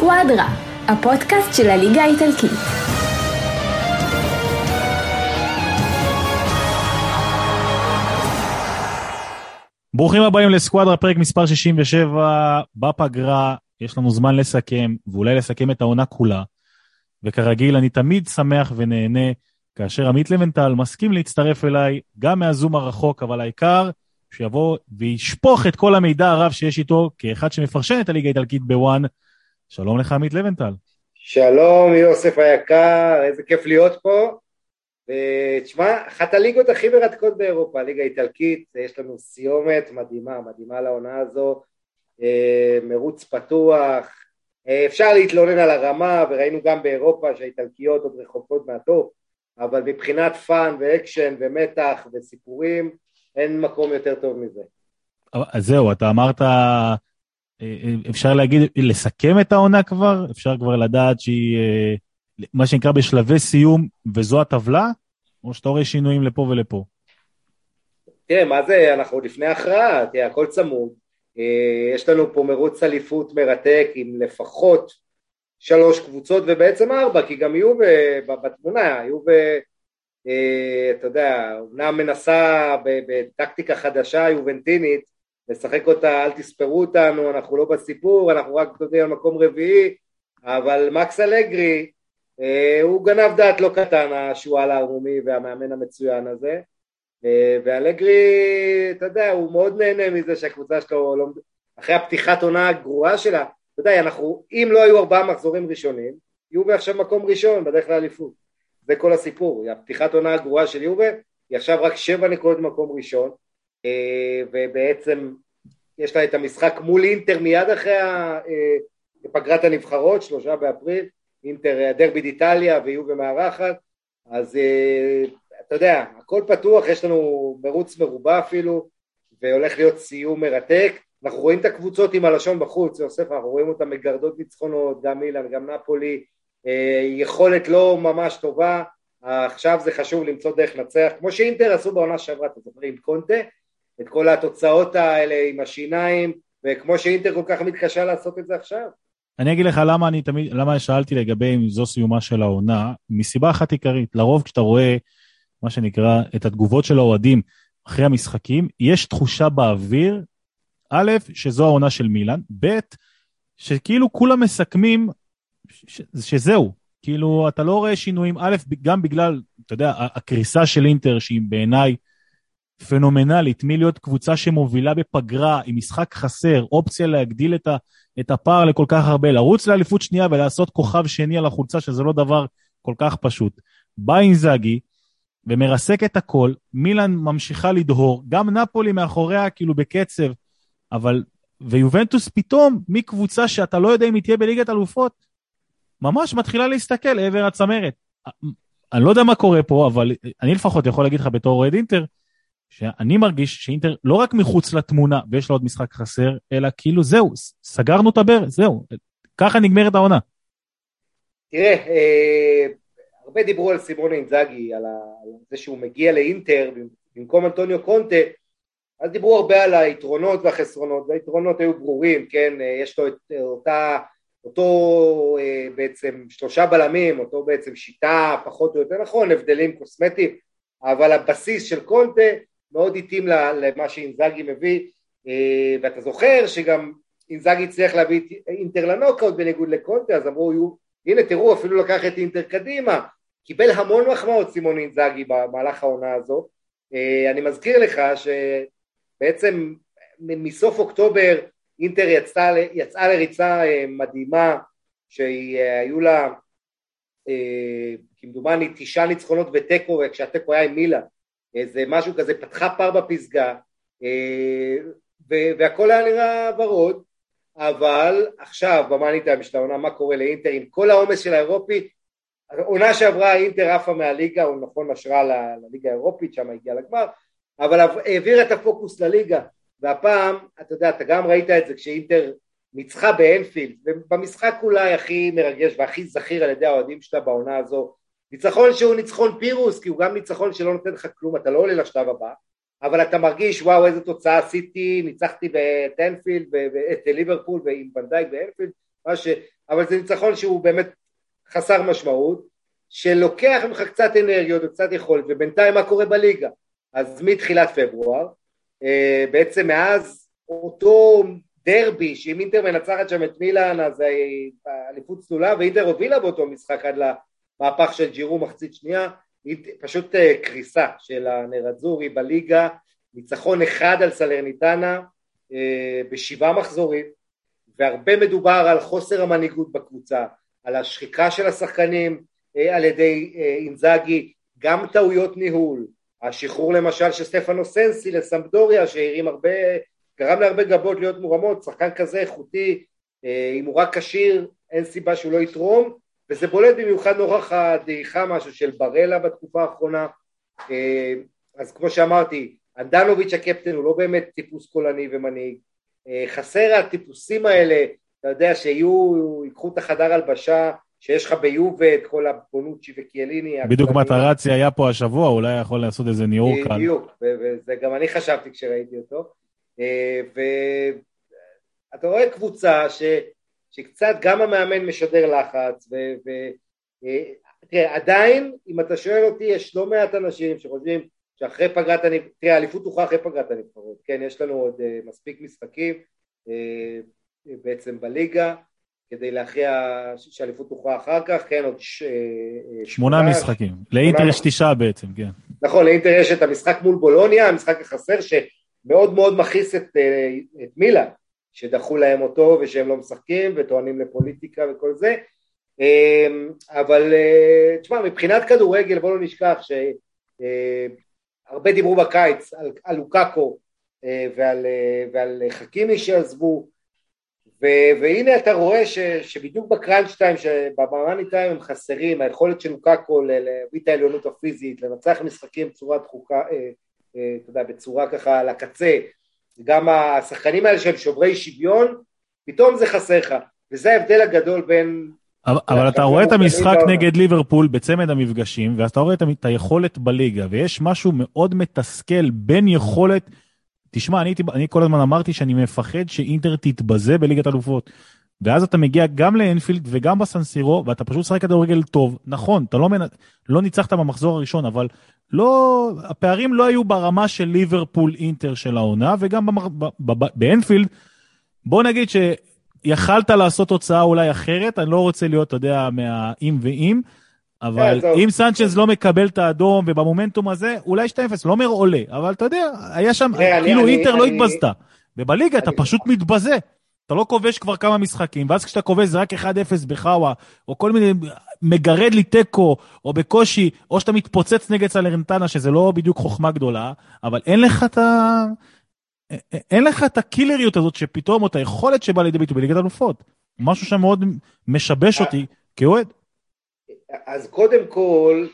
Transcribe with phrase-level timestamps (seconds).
[0.00, 0.56] סקואדרה,
[0.88, 2.50] הפודקאסט של הליגה האיטלקית.
[9.94, 13.56] ברוכים הבאים לסקואדרה, פרק מספר 67 בפגרה.
[13.80, 16.42] יש לנו זמן לסכם, ואולי לסכם את העונה כולה.
[17.22, 19.32] וכרגיל, אני תמיד שמח ונהנה
[19.74, 23.90] כאשר עמית לבנטל מסכים להצטרף אליי, גם מהזום הרחוק, אבל העיקר
[24.30, 29.02] שיבוא וישפוך את כל המידע הרב שיש איתו כאחד שמפרשן את הליגה האיטלקית בוואן.
[29.70, 30.72] שלום לך, עמית לוינטל.
[31.14, 34.38] שלום, יוסף היקר, איזה כיף להיות פה.
[35.08, 41.62] ותשמע, אחת הליגות הכי מרתקות באירופה, הליגה האיטלקית, יש לנו סיומת מדהימה, מדהימה לעונה הזו,
[42.22, 44.06] אה, מרוץ פתוח,
[44.68, 49.10] אה, אפשר להתלונן על הרמה, וראינו גם באירופה שהאיטלקיות עוד רחוקות מהטוב,
[49.58, 52.90] אבל מבחינת fun ואקשן ומתח וסיפורים,
[53.36, 54.62] אין מקום יותר טוב מזה.
[55.32, 56.40] אז זהו, אתה אמרת,
[58.10, 60.26] אפשר להגיד, לסכם את העונה כבר?
[60.30, 61.58] אפשר כבר לדעת שהיא,
[62.54, 64.86] מה שנקרא, בשלבי סיום, וזו הטבלה?
[65.44, 66.84] או שאתה רואה שינויים לפה ולפה?
[68.26, 70.92] תראה, מה זה, אנחנו לפני הכרעה, תראה, הכל צמוד.
[71.38, 74.92] אה, יש לנו פה מרוץ אליפות מרתק עם לפחות
[75.58, 77.78] שלוש קבוצות ובעצם ארבע, כי גם יהיו
[78.42, 79.30] בתמונה, יהיו ב...
[80.26, 85.09] אה, אתה יודע, אומנם מנסה בטקטיקה חדשה יובנטינית
[85.50, 89.94] לשחק אותה, אל תספרו אותנו, אנחנו לא בסיפור, אנחנו רק, אתה יודע, מקום רביעי,
[90.44, 91.90] אבל מקס אלגרי,
[92.40, 96.60] אה, הוא גנב דעת לא קטן, השועל הערומי והמאמן המצוין הזה.
[97.24, 101.26] אה, ואלגרי, אתה יודע, הוא מאוד נהנה מזה שהקבוצה שלו, לא,
[101.76, 106.14] אחרי הפתיחת עונה הגרועה שלה, אתה יודע, אנחנו, אם לא היו ארבעה מחזורים ראשונים,
[106.52, 108.32] יובה עכשיו מקום ראשון בדרך לאליפות.
[108.86, 111.08] זה כל הסיפור, הפתיחת עונה הגרועה של יובה,
[111.50, 113.30] היא עכשיו רק שבע נקודות במקום ראשון,
[114.52, 115.32] ובעצם
[115.98, 118.38] יש לה את המשחק מול אינטר מיד אחרי אה,
[119.32, 121.08] פגרת הנבחרות, שלושה באפריל,
[121.44, 123.76] אינטר דרבי דיטליה ויובה מארחת,
[124.30, 124.58] אז
[125.66, 128.88] אתה יודע, הכל פתוח, יש לנו מרוץ מרובע אפילו,
[129.42, 130.92] והולך להיות סיום מרתק.
[131.24, 135.48] אנחנו רואים את הקבוצות עם הלשון בחוץ, יוסף, אנחנו רואים אותן מגרדות ניצחונות, גם אילן,
[135.50, 136.24] גם נפולי,
[136.66, 138.82] אה, יכולת לא ממש טובה,
[139.22, 143.34] עכשיו זה חשוב למצוא דרך לנצח, כמו שאינטר עשו בעונה שעברה, אתה זוכר עם קונטה,
[144.00, 146.32] את כל התוצאות האלה עם השיניים,
[146.64, 148.86] וכמו שאינטר כל כך מתקשה לעשות את זה עכשיו.
[149.38, 153.50] אני אגיד לך למה אני תמיד, למה שאלתי לגבי אם זו סיומה של העונה, מסיבה
[153.50, 154.96] אחת עיקרית, לרוב כשאתה רואה
[155.62, 157.42] מה שנקרא, את התגובות של האוהדים
[157.84, 160.24] אחרי המשחקים, יש תחושה באוויר,
[160.90, 162.78] א', שזו העונה של מילאן, ב',
[163.56, 165.08] שכאילו כולם מסכמים
[165.70, 171.18] ש- שזהו, כאילו אתה לא רואה שינויים, א', גם בגלל, אתה יודע, הקריסה של אינטר,
[171.18, 171.96] שהיא בעיניי
[172.88, 177.76] פנומנלית, מלהיות קבוצה שמובילה בפגרה, עם משחק חסר, אופציה להגדיל את, ה,
[178.20, 182.12] את הפער לכל כך הרבה, לרוץ לאליפות שנייה ולעשות כוכב שני על החולצה, שזה לא
[182.12, 182.46] דבר
[182.82, 183.60] כל כך פשוט.
[183.98, 184.80] בא אינזאגי,
[185.46, 190.32] ומרסק את הכל, מילאן ממשיכה לדהור, גם נפולי מאחוריה כאילו בקצב,
[190.92, 191.24] אבל,
[191.60, 195.12] ויובנטוס פתאום, מקבוצה שאתה לא יודע אם היא תהיה בליגת אלופות,
[196.02, 197.94] ממש מתחילה להסתכל לעבר הצמרת.
[198.92, 200.12] אני לא יודע מה קורה פה, אבל
[200.42, 202.04] אני לפחות יכול להגיד לך בתור אוהד אינטר,
[202.70, 207.32] שאני מרגיש שאינטר לא רק מחוץ לתמונה ויש לה עוד משחק חסר, אלא כאילו זהו,
[207.62, 208.86] סגרנו את הברז, זהו,
[209.36, 210.18] ככה נגמרת העונה.
[211.50, 212.66] תראה, אה,
[213.24, 214.82] הרבה דיברו על סימון אינזאגי, על,
[215.50, 216.70] זה שהוא מגיע לאינטר
[217.16, 218.16] במקום אנטוניו קונטה,
[219.00, 223.98] אז דיברו הרבה על היתרונות והחסרונות, והיתרונות היו ברורים, כן, יש לו את אותה,
[224.44, 230.36] אותו אה, בעצם שלושה בלמים, אותו בעצם שיטה פחות או יותר נכון, הבדלים קוסמטיים,
[230.82, 232.22] אבל הבסיס של קונטה
[232.72, 234.90] מאוד התאים למה שאינזאגי מביא,
[235.28, 236.92] אה, ואתה זוכר שגם
[237.30, 240.76] אינזאגי הצליח להביא את אינטר לנוקאוט בניגוד לקונטה, אז אמרו,
[241.06, 243.06] הנה תראו אפילו לקח את אינטר קדימה,
[243.44, 246.48] קיבל המון מחמאות סימון אינזאגי במהלך העונה הזו.
[246.94, 249.74] אה, אני מזכיר לך שבעצם
[250.18, 251.38] מסוף אוקטובר
[251.80, 254.58] אינטר יצאה, יצאה לריצה אה, מדהימה
[255.08, 256.32] שהיו לה
[258.16, 261.00] כמדומני תשעה ניצחונות ותיקו כשהתיקו היה עם מילה
[261.54, 263.54] איזה משהו כזה פתחה פער בפסגה
[265.28, 267.02] והכל היה נראה ורוד
[267.56, 271.88] אבל עכשיו במאני טיים של העונה מה קורה לאינטר עם כל העומס של האירופי
[272.58, 277.06] עונה שעברה אינטר עפה מהליגה, הוא נכון נשרה לליגה האירופית, שם הגיעה לגמר,
[277.60, 279.40] אבל העבירה את הפוקוס לליגה,
[279.80, 282.32] והפעם, אתה יודע, אתה גם ראית את זה כשאינטר
[282.74, 287.94] ניצחה באנפילד, ובמשחק אולי הכי מרגש והכי זכיר על ידי האוהדים שלה בעונה הזו,
[288.32, 291.74] ניצחון שהוא ניצחון פירוס, כי הוא גם ניצחון שלא נותן לך כלום, אתה לא עולה
[291.74, 292.32] לשלב הבא,
[292.82, 296.54] אבל אתה מרגיש וואו איזה תוצאה עשיתי, ניצחתי את אנפילד,
[296.92, 298.70] את ליברפול ועם ונדייק באנפילד,
[299.14, 299.28] ש...
[299.70, 300.88] אבל זה ניצחון שהוא באמת
[301.48, 302.46] חסר משמעות,
[302.88, 306.48] שלוקח ממך קצת אנרגיות וקצת יכולת, ובינתיים מה קורה בליגה?
[306.92, 308.26] אז מתחילת פברואר,
[308.82, 311.24] אה, בעצם מאז אותו
[311.66, 314.02] דרבי שאם אינטר מנצחת שם את מילאן אז
[314.66, 316.96] האליפות צלולה ואינטר הובילה באותו משחק עד
[317.60, 319.08] למהפך של ג'ירו מחצית שנייה
[319.80, 322.68] פשוט אה, קריסה של הנרדזורי בליגה.
[323.14, 325.00] ניצחון אחד על סלרניטנה
[325.52, 327.06] אה, בשבעה מחזורים
[327.78, 330.26] והרבה מדובר על חוסר המנהיגות בקבוצה
[330.64, 332.22] על השחיקה של השחקנים
[332.56, 335.86] אה, על ידי אינזאגי גם טעויות ניהול.
[336.22, 339.50] השחרור למשל של סטפנו סנסי לסמפדוריה שהרים הרבה
[340.18, 342.84] גרם להרבה גבות להיות מורמות, שחקן כזה איכותי,
[343.58, 345.94] אם הוא רק כשיר, אין סיבה שהוא לא יתרום,
[346.30, 350.06] וזה בולט במיוחד נוכח הדעיכה משהו של ברלה בתקופה האחרונה,
[350.70, 351.14] אה,
[351.56, 355.58] אז כמו שאמרתי, אנדנוביץ' הקפטן הוא לא באמת טיפוס קולני ומנהיג,
[356.08, 357.84] אה, חסר הטיפוסים האלה,
[358.20, 363.56] אתה יודע, שיהיו, ייקחו את החדר הלבשה, שיש לך ביובה את כל הבונוצ'י וקיאליני.
[363.68, 366.76] בדיוק מטרצי היה פה השבוע, אולי יכול לעשות איזה ניעור כאן.
[366.76, 369.32] בדיוק, וזה גם אני חשבתי כשראיתי אותו.
[369.80, 370.20] אה,
[371.94, 373.02] ואתה רואה קבוצה ש,
[373.70, 376.52] שקצת גם המאמן משדר לחץ ותראה
[377.74, 381.00] אה, עדיין אם אתה שואל אותי יש לא מעט אנשים שחושבים
[381.36, 385.40] שאחרי פגרת הנבחרות, תראה האליפות תוכל אחרי פגרת הנבחרות, כן יש לנו עוד uh, מספיק
[385.40, 385.94] משחקים
[386.48, 386.52] uh,
[387.64, 388.54] בעצם בליגה
[389.10, 389.72] כדי להכריע
[390.16, 392.02] שהאליפות תוכל אחר כך, כן עוד ש...
[392.84, 395.28] שמונה משחקים, לאינטר יש תשעה בעצם, כן.
[395.62, 398.34] נכון, לאינטר יש את המשחק מול בולוניה, המשחק החסר ש...
[398.84, 399.96] מאוד מכעיס את,
[400.62, 401.06] את מילה,
[401.52, 405.16] שדחו להם אותו ושהם לא משחקים וטוענים לפוליטיקה וכל זה,
[405.80, 409.80] אמ, אבל אה, תשמע, מבחינת כדורגל בוא לא נשכח שהרבה
[411.70, 413.58] אה, דיברו בקיץ על, על לוקאקו
[414.36, 414.66] ועל,
[415.12, 416.68] ועל חכימי שעזבו.
[417.62, 417.66] ו,
[418.00, 423.80] והנה אתה רואה ש, שבדיוק בקראנץ' טיים, שבמאני טיים הם חסרים, היכולת של לוקאקו להביא
[423.82, 426.70] את העליונות הפיזית, לנצח משחקים בצורה דחוקה, אה,
[427.42, 428.98] אתה יודע, בצורה ככה על הקצה,
[429.64, 431.94] גם השחקנים האלה שהם שוברי שוויון,
[432.46, 433.34] פתאום זה חסר לך,
[433.72, 435.10] וזה ההבדל הגדול בין...
[435.46, 440.46] אבל אתה רואה את המשחק נגד ליברפול בצמד המפגשים, ואז אתה רואה את היכולת בליגה,
[440.50, 443.30] ויש משהו מאוד מתסכל בין יכולת...
[443.90, 447.90] תשמע, אני, אני כל הזמן אמרתי שאני מפחד שאינטר תתבזה בליגת אלופות.
[448.42, 452.18] ואז אתה מגיע גם לאנפילד וגם בסנסירו, ואתה פשוט משחק כדורגל טוב.
[452.26, 453.00] נכון, אתה לא, מנ...
[453.48, 454.88] לא ניצחת במחזור הראשון, אבל
[455.32, 459.66] לא, הפערים לא היו ברמה של ליברפול אינטר של העונה, וגם במח...
[459.66, 459.84] ב...
[460.00, 460.26] ב...
[460.34, 460.88] באנפילד,
[461.66, 467.00] בוא נגיד שיכלת לעשות תוצאה אולי אחרת, אני לא רוצה להיות, אתה יודע, מהאם ואם,
[467.62, 472.02] אבל yeah, אם סנצ'ז לא מקבל את האדום ובמומנטום הזה, אולי 2-0, לא אומר עולה,
[472.10, 474.36] אבל אתה יודע, היה שם, yeah, כאילו אני, אינטר אני, לא אני...
[474.36, 474.72] התבזתה.
[475.16, 476.58] ובליגה אתה פשוט מתבזה.
[477.10, 479.36] אתה לא כובש כבר כמה משחקים, ואז כשאתה כובש זה רק 1-0
[479.86, 480.32] בחאווה,
[480.68, 481.12] או כל מיני,
[481.62, 486.92] מגרד לי תיקו, או בקושי, או שאתה מתפוצץ נגד סלרנטנה, שזה לא בדיוק חוכמה גדולה,
[487.24, 488.44] אבל אין לך את ה...
[489.70, 493.24] אין לך את הקילריות הזאת שפתאום, או את היכולת שבאה לידי ביטוי בליגת אלופות.
[493.58, 494.24] משהו שמאוד
[494.68, 495.46] משבש אותי
[495.76, 496.12] כאוהד.
[497.26, 498.46] אז קודם כל,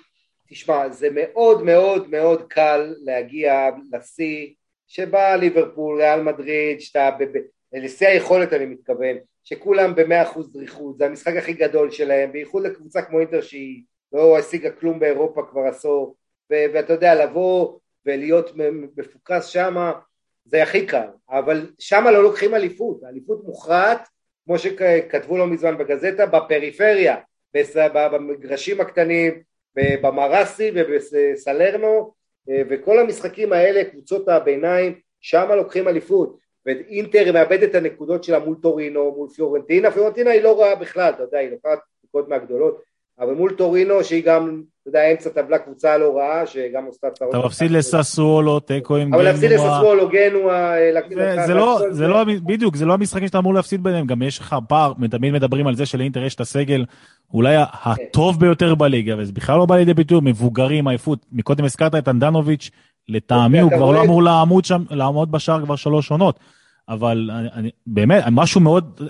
[0.49, 3.53] תשמע, זה מאוד מאוד מאוד קל להגיע
[3.93, 4.47] לשיא
[4.87, 7.09] שבא ליברפול, ריאל מדריד, שאתה
[7.81, 13.03] לשיא היכולת אני מתכוון, שכולם במאה אחוז דריכות, זה המשחק הכי גדול שלהם, בייחוד לקבוצה
[13.03, 16.17] כמו אינטר שהיא לא השיגה כלום באירופה כבר עשור,
[16.53, 18.51] ו- ואתה יודע, לבוא ולהיות
[18.97, 19.93] מפוקס שמה,
[20.45, 24.09] זה הכי קל, אבל שמה לא לוקחים אליפות, אליפות מוכרעת,
[24.45, 27.17] כמו שכתבו לא מזמן בגזטה, בפריפריה,
[27.95, 29.43] במגרשים הקטנים,
[29.77, 32.15] במרסי ובסלרנו,
[32.49, 36.39] וכל המשחקים האלה, קבוצות הביניים, שמה לוקחים אליפות.
[36.67, 41.23] ואינטר מאבדת את הנקודות שלה מול טורינו, מול פיורנטינה, פיורנטינה היא לא רעה בכלל, אתה
[41.23, 42.83] יודע, היא לוקחת נקודות מהגדולות,
[43.21, 47.35] אבל מול טורינו שהיא גם, אתה יודע, אמצע טבלה קבוצה לא רעה, שגם עושה צרות.
[47.35, 49.21] אתה מפסיד לססוולו, תיקו עם גנואה.
[49.21, 53.83] אבל להפסיד לססוולו, גנואה, זה לא, זה לא, בדיוק, זה לא המשחקים שאתה אמור להפסיד
[53.83, 56.85] ביניהם, גם יש לך פער, תמיד מדברים על זה שלאינטר יש את הסגל
[57.35, 61.27] אולי הטוב ביותר בליגה, וזה בכלל לא בא לידי ביטוי, מבוגרים, עייפות.
[61.33, 62.71] מקודם הזכרת את אנדנוביץ',
[63.09, 66.41] לטעמי הוא כבר לא אמור לעמוד שם, לעמוד בשער כבר שלוש עונות.
[66.89, 69.01] אבל אני, אני, באמת, משהו מאוד,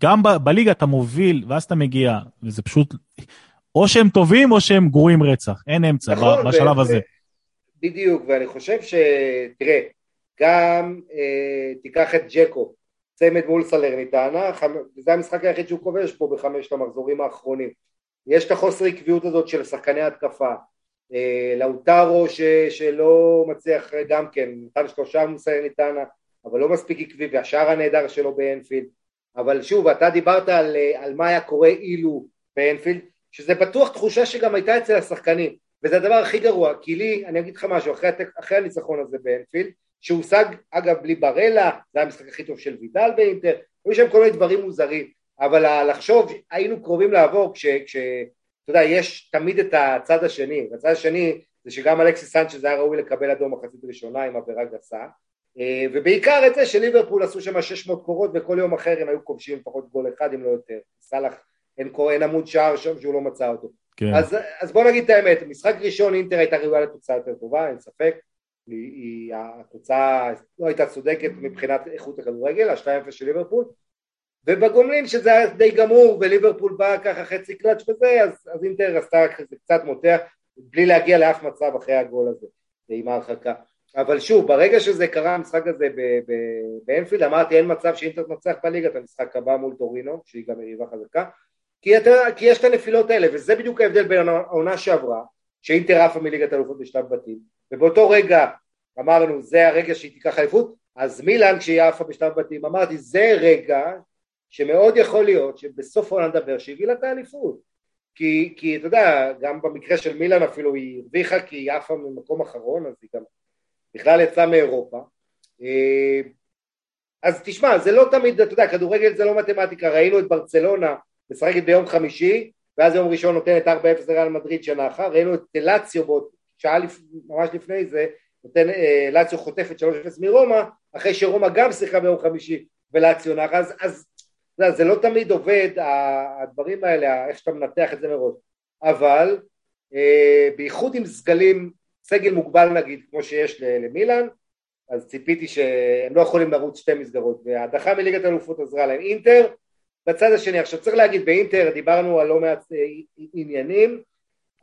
[0.00, 2.94] גם ב, בליגה אתה מוביל, ואז אתה מגיע, וזה פשוט,
[3.74, 6.98] או שהם טובים או שהם גרועים רצח, אין אמצע נכון, בשלב ו- הזה.
[7.82, 8.94] בדיוק, ואני חושב ש...
[9.58, 9.80] תראה,
[10.40, 12.74] גם אה, תיקח את ג'קו,
[13.14, 14.74] צמד מול סלרניטנה, חמ...
[14.96, 17.70] זה המשחק היחיד שהוא כובש פה בחמשת המחזורים האחרונים.
[18.26, 20.54] יש את החוסר עקביות הזאת של שחקני התקפה.
[21.14, 22.40] אה, לאוטרו ש...
[22.70, 26.04] שלא מצליח גם כן, נתן שלושה מול סלרניטנה,
[26.44, 28.86] אבל לא מספיק עקבי, והשער הנהדר שלו באנפילד,
[29.36, 33.00] אבל שוב, אתה דיברת על, על מה היה קורה אילו באנפילד,
[33.30, 37.56] שזה בטוח תחושה שגם הייתה אצל השחקנים, וזה הדבר הכי גרוע, כי לי, אני אגיד
[37.56, 42.58] לך משהו, אחרי, אחרי הניצחון הזה באנפילד, שהושג אגב בלי ברלה, זה המשחק הכי טוב
[42.58, 45.10] של וידל באינטר, היו שם כל מיני דברים מוזרים,
[45.40, 47.66] אבל לחשוב, היינו קרובים לעבור כש...
[47.66, 47.96] כש
[48.70, 52.96] אתה יודע, יש תמיד את הצד השני, והצד השני זה שגם אלכסי סנצ'ז היה ראוי
[52.96, 55.06] לקבל אדום מחצית ראשונה עם עבירה גסה,
[55.58, 59.58] אה, ובעיקר את זה שליברפול עשו שם 600 קורות וכל יום אחר הם היו כובשים
[59.58, 61.34] לפחות גול אחד אם לא יותר, סאלח
[61.78, 63.70] אין, אין עמוד שער שם שהוא לא מצא אותו.
[63.96, 64.14] כן.
[64.14, 67.80] אז, אז בוא נגיד את האמת, משחק ראשון אינטר הייתה ראויה לתוצאה יותר טובה, אין
[67.80, 68.16] ספק,
[68.66, 73.64] היא, היא, התוצאה לא הייתה צודקת מבחינת איכות הכדורגל, ה-2-0 של ליברפול,
[74.46, 79.26] ובגומלין שזה היה די גמור וליברפול בא ככה חצי קלאץ' וזה, אז, אז אינטר עשתה
[79.64, 80.18] קצת מותח
[80.56, 82.46] בלי להגיע לאף מצב אחרי הגול הזה
[82.88, 83.54] עם ההרחקה.
[83.96, 85.88] אבל שוב, ברגע שזה קרה המשחק הזה
[86.84, 90.84] באנפילד, אמרתי אין מצב שאינטר תנצח בליגה את המשחק הבא מול טורינו, שהיא גם יריבה
[90.86, 91.24] חזקה,
[91.82, 95.22] כי, אתה, כי יש את הנפילות האלה, וזה בדיוק ההבדל בין העונה שעברה,
[95.62, 97.38] שאינטר עפה מליגת אלופות בשלב בתים,
[97.72, 98.46] ובאותו רגע
[98.98, 103.92] אמרנו זה הרגע שהיא תיקח אליפות, אז מילאן כשהיא עפה בשלב בתים, אמרתי זה רגע
[104.50, 107.58] שמאוד יכול להיות שבסוף העונה נדבר שהביא לה את האליפות,
[108.14, 112.40] כי, כי אתה יודע, גם במקרה של מילאן אפילו היא הרוויחה כי היא עפה ממקום
[112.40, 113.22] אחרון, אז היא גם
[113.94, 115.00] בכלל יצאה מאירופה.
[115.62, 116.20] אה,
[117.22, 120.94] אז תשמע, זה לא תמיד, אתה יודע, כדורגל זה לא מתמטיקה, ראינו את ברצלונה
[121.30, 123.68] משחקת ביום חמישי, ואז יום ראשון נותנת 4-0
[124.08, 126.04] לריאל מדריד שנה אחר, ראינו את לאציו
[126.58, 126.98] שעה לפ...
[127.28, 128.06] ממש לפני זה,
[128.44, 129.84] נותן, אה, לאציו חוטפת 3-0
[130.20, 130.62] מרומא,
[130.92, 134.06] אחרי שרומא גם שיחקה ביום חמישי ולאציו נח, אז, אז
[134.58, 135.70] זה, זה לא תמיד עובד,
[136.42, 138.34] הדברים האלה, איך שאתה מנתח את זה מראש,
[138.82, 139.38] אבל
[139.94, 141.70] אה, בייחוד עם סגלים
[142.04, 144.28] סגל מוגבל נגיד, כמו שיש למילאן,
[144.90, 149.00] אז ציפיתי שהם לא יכולים לרוץ שתי מסגרות, וההדחה מליגת האלופות עזרה להם.
[149.00, 149.46] אינטר,
[150.06, 152.78] בצד השני, עכשיו צריך להגיד, באינטר דיברנו על לא מעט אה,
[153.34, 154.02] עניינים,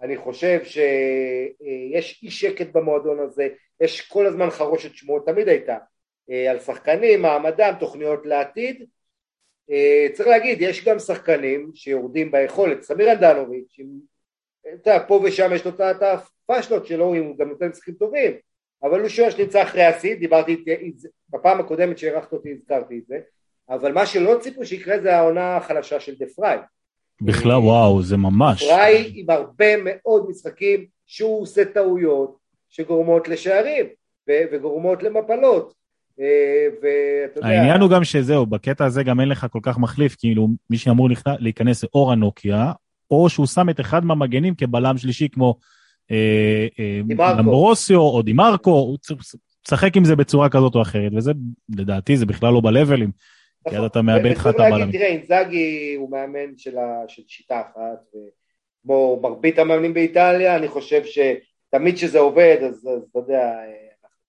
[0.02, 3.48] אני חושב שיש אי שקט במועדון הזה,
[3.82, 5.78] יש כל הזמן חרושת שמועות, תמיד הייתה,
[6.30, 8.86] אה, על שחקנים, מעמדם, תוכניות לעתיד, אה,
[10.13, 13.79] צריך להגיד, יש גם שחקנים שיורדים ביכולת, סמיר אנדנוביץ',
[14.62, 18.31] אתה יודע, פה ושם יש לו את הפאשלות שלו, הוא גם נותן משחקים טובים,
[18.84, 20.93] אבל הוא שוער שנמצא אחרי השיא, דיברתי איתי,
[21.29, 23.19] בפעם הקודמת שאירחת אותי הזכרתי את זה,
[23.69, 26.57] אבל מה שלא ציפו שיקרה זה העונה החלשה של דה פריי.
[27.22, 28.63] בכלל וואו, זה ממש.
[28.63, 32.38] פריי עם הרבה מאוד משחקים שהוא עושה טעויות
[32.69, 33.86] שגורמות לשערים
[34.27, 35.74] וגורמות למפלות.
[36.19, 37.48] אה, ואתה יודע...
[37.48, 41.10] העניין הוא גם שזהו, בקטע הזה גם אין לך כל כך מחליף, כאילו מי שאמור
[41.39, 42.72] להיכנס זה אור הנוקיה,
[43.12, 45.55] או שהוא שם את אחד מהמגנים כבלם שלישי כמו
[46.12, 47.01] אה, אה,
[47.38, 48.98] למברוסיו או דימרקו, הוא
[49.65, 51.31] לשחק עם זה בצורה כזאת או אחרת, וזה
[51.75, 53.12] לדעתי זה בכלל לא בלבלים,
[53.69, 54.91] כי אז אתה מאבד לך את הבלמים.
[54.91, 58.00] תראה, אינזאגי הוא מאמן של שיטה אחת,
[58.84, 63.51] כמו מרבית המאמנים באיטליה, אני חושב שתמיד כשזה עובד, אז אתה יודע,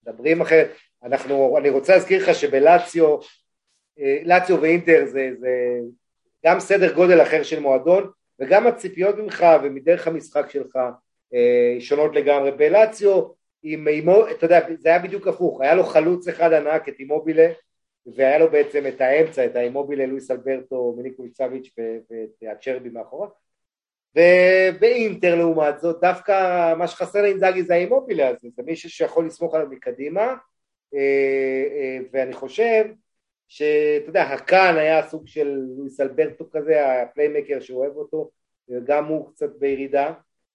[0.07, 0.69] מדברים אחרת.
[1.05, 3.19] אנחנו, אני רוצה להזכיר לך שבלציו,
[3.99, 5.81] לציו ואינטר זה, זה
[6.47, 8.11] גם סדר גודל אחר של מועדון,
[8.41, 10.79] וגם הציפיות ממך ומדרך המשחק שלך
[11.35, 12.50] אה, שונות לגמרי.
[12.50, 13.23] בלציו,
[13.62, 17.49] עם אימו, אתה יודע, זה היה בדיוק הפוך, היה לו חלוץ אחד ענק, את אימובילה,
[18.07, 21.75] והיה לו בעצם את האמצע, את האימובילה, לואיס אלברטו, מיניקוביצביץ'
[22.11, 23.29] ואת הצ'רבי מאחורה.
[24.17, 29.69] ובאינטר לעומת זאת, דווקא מה שחסר לאינזאגי זה האימובילה הזה, זה מישהו שיכול לסמוך עליו
[29.71, 30.37] מקדימה, אה, אה,
[32.12, 32.85] ואני חושב
[33.49, 38.31] שאתה יודע, הקאן היה סוג של לואיס אלברטו כזה, הפליימקר שאוהב אותו,
[38.69, 40.12] וגם הוא קצת בירידה,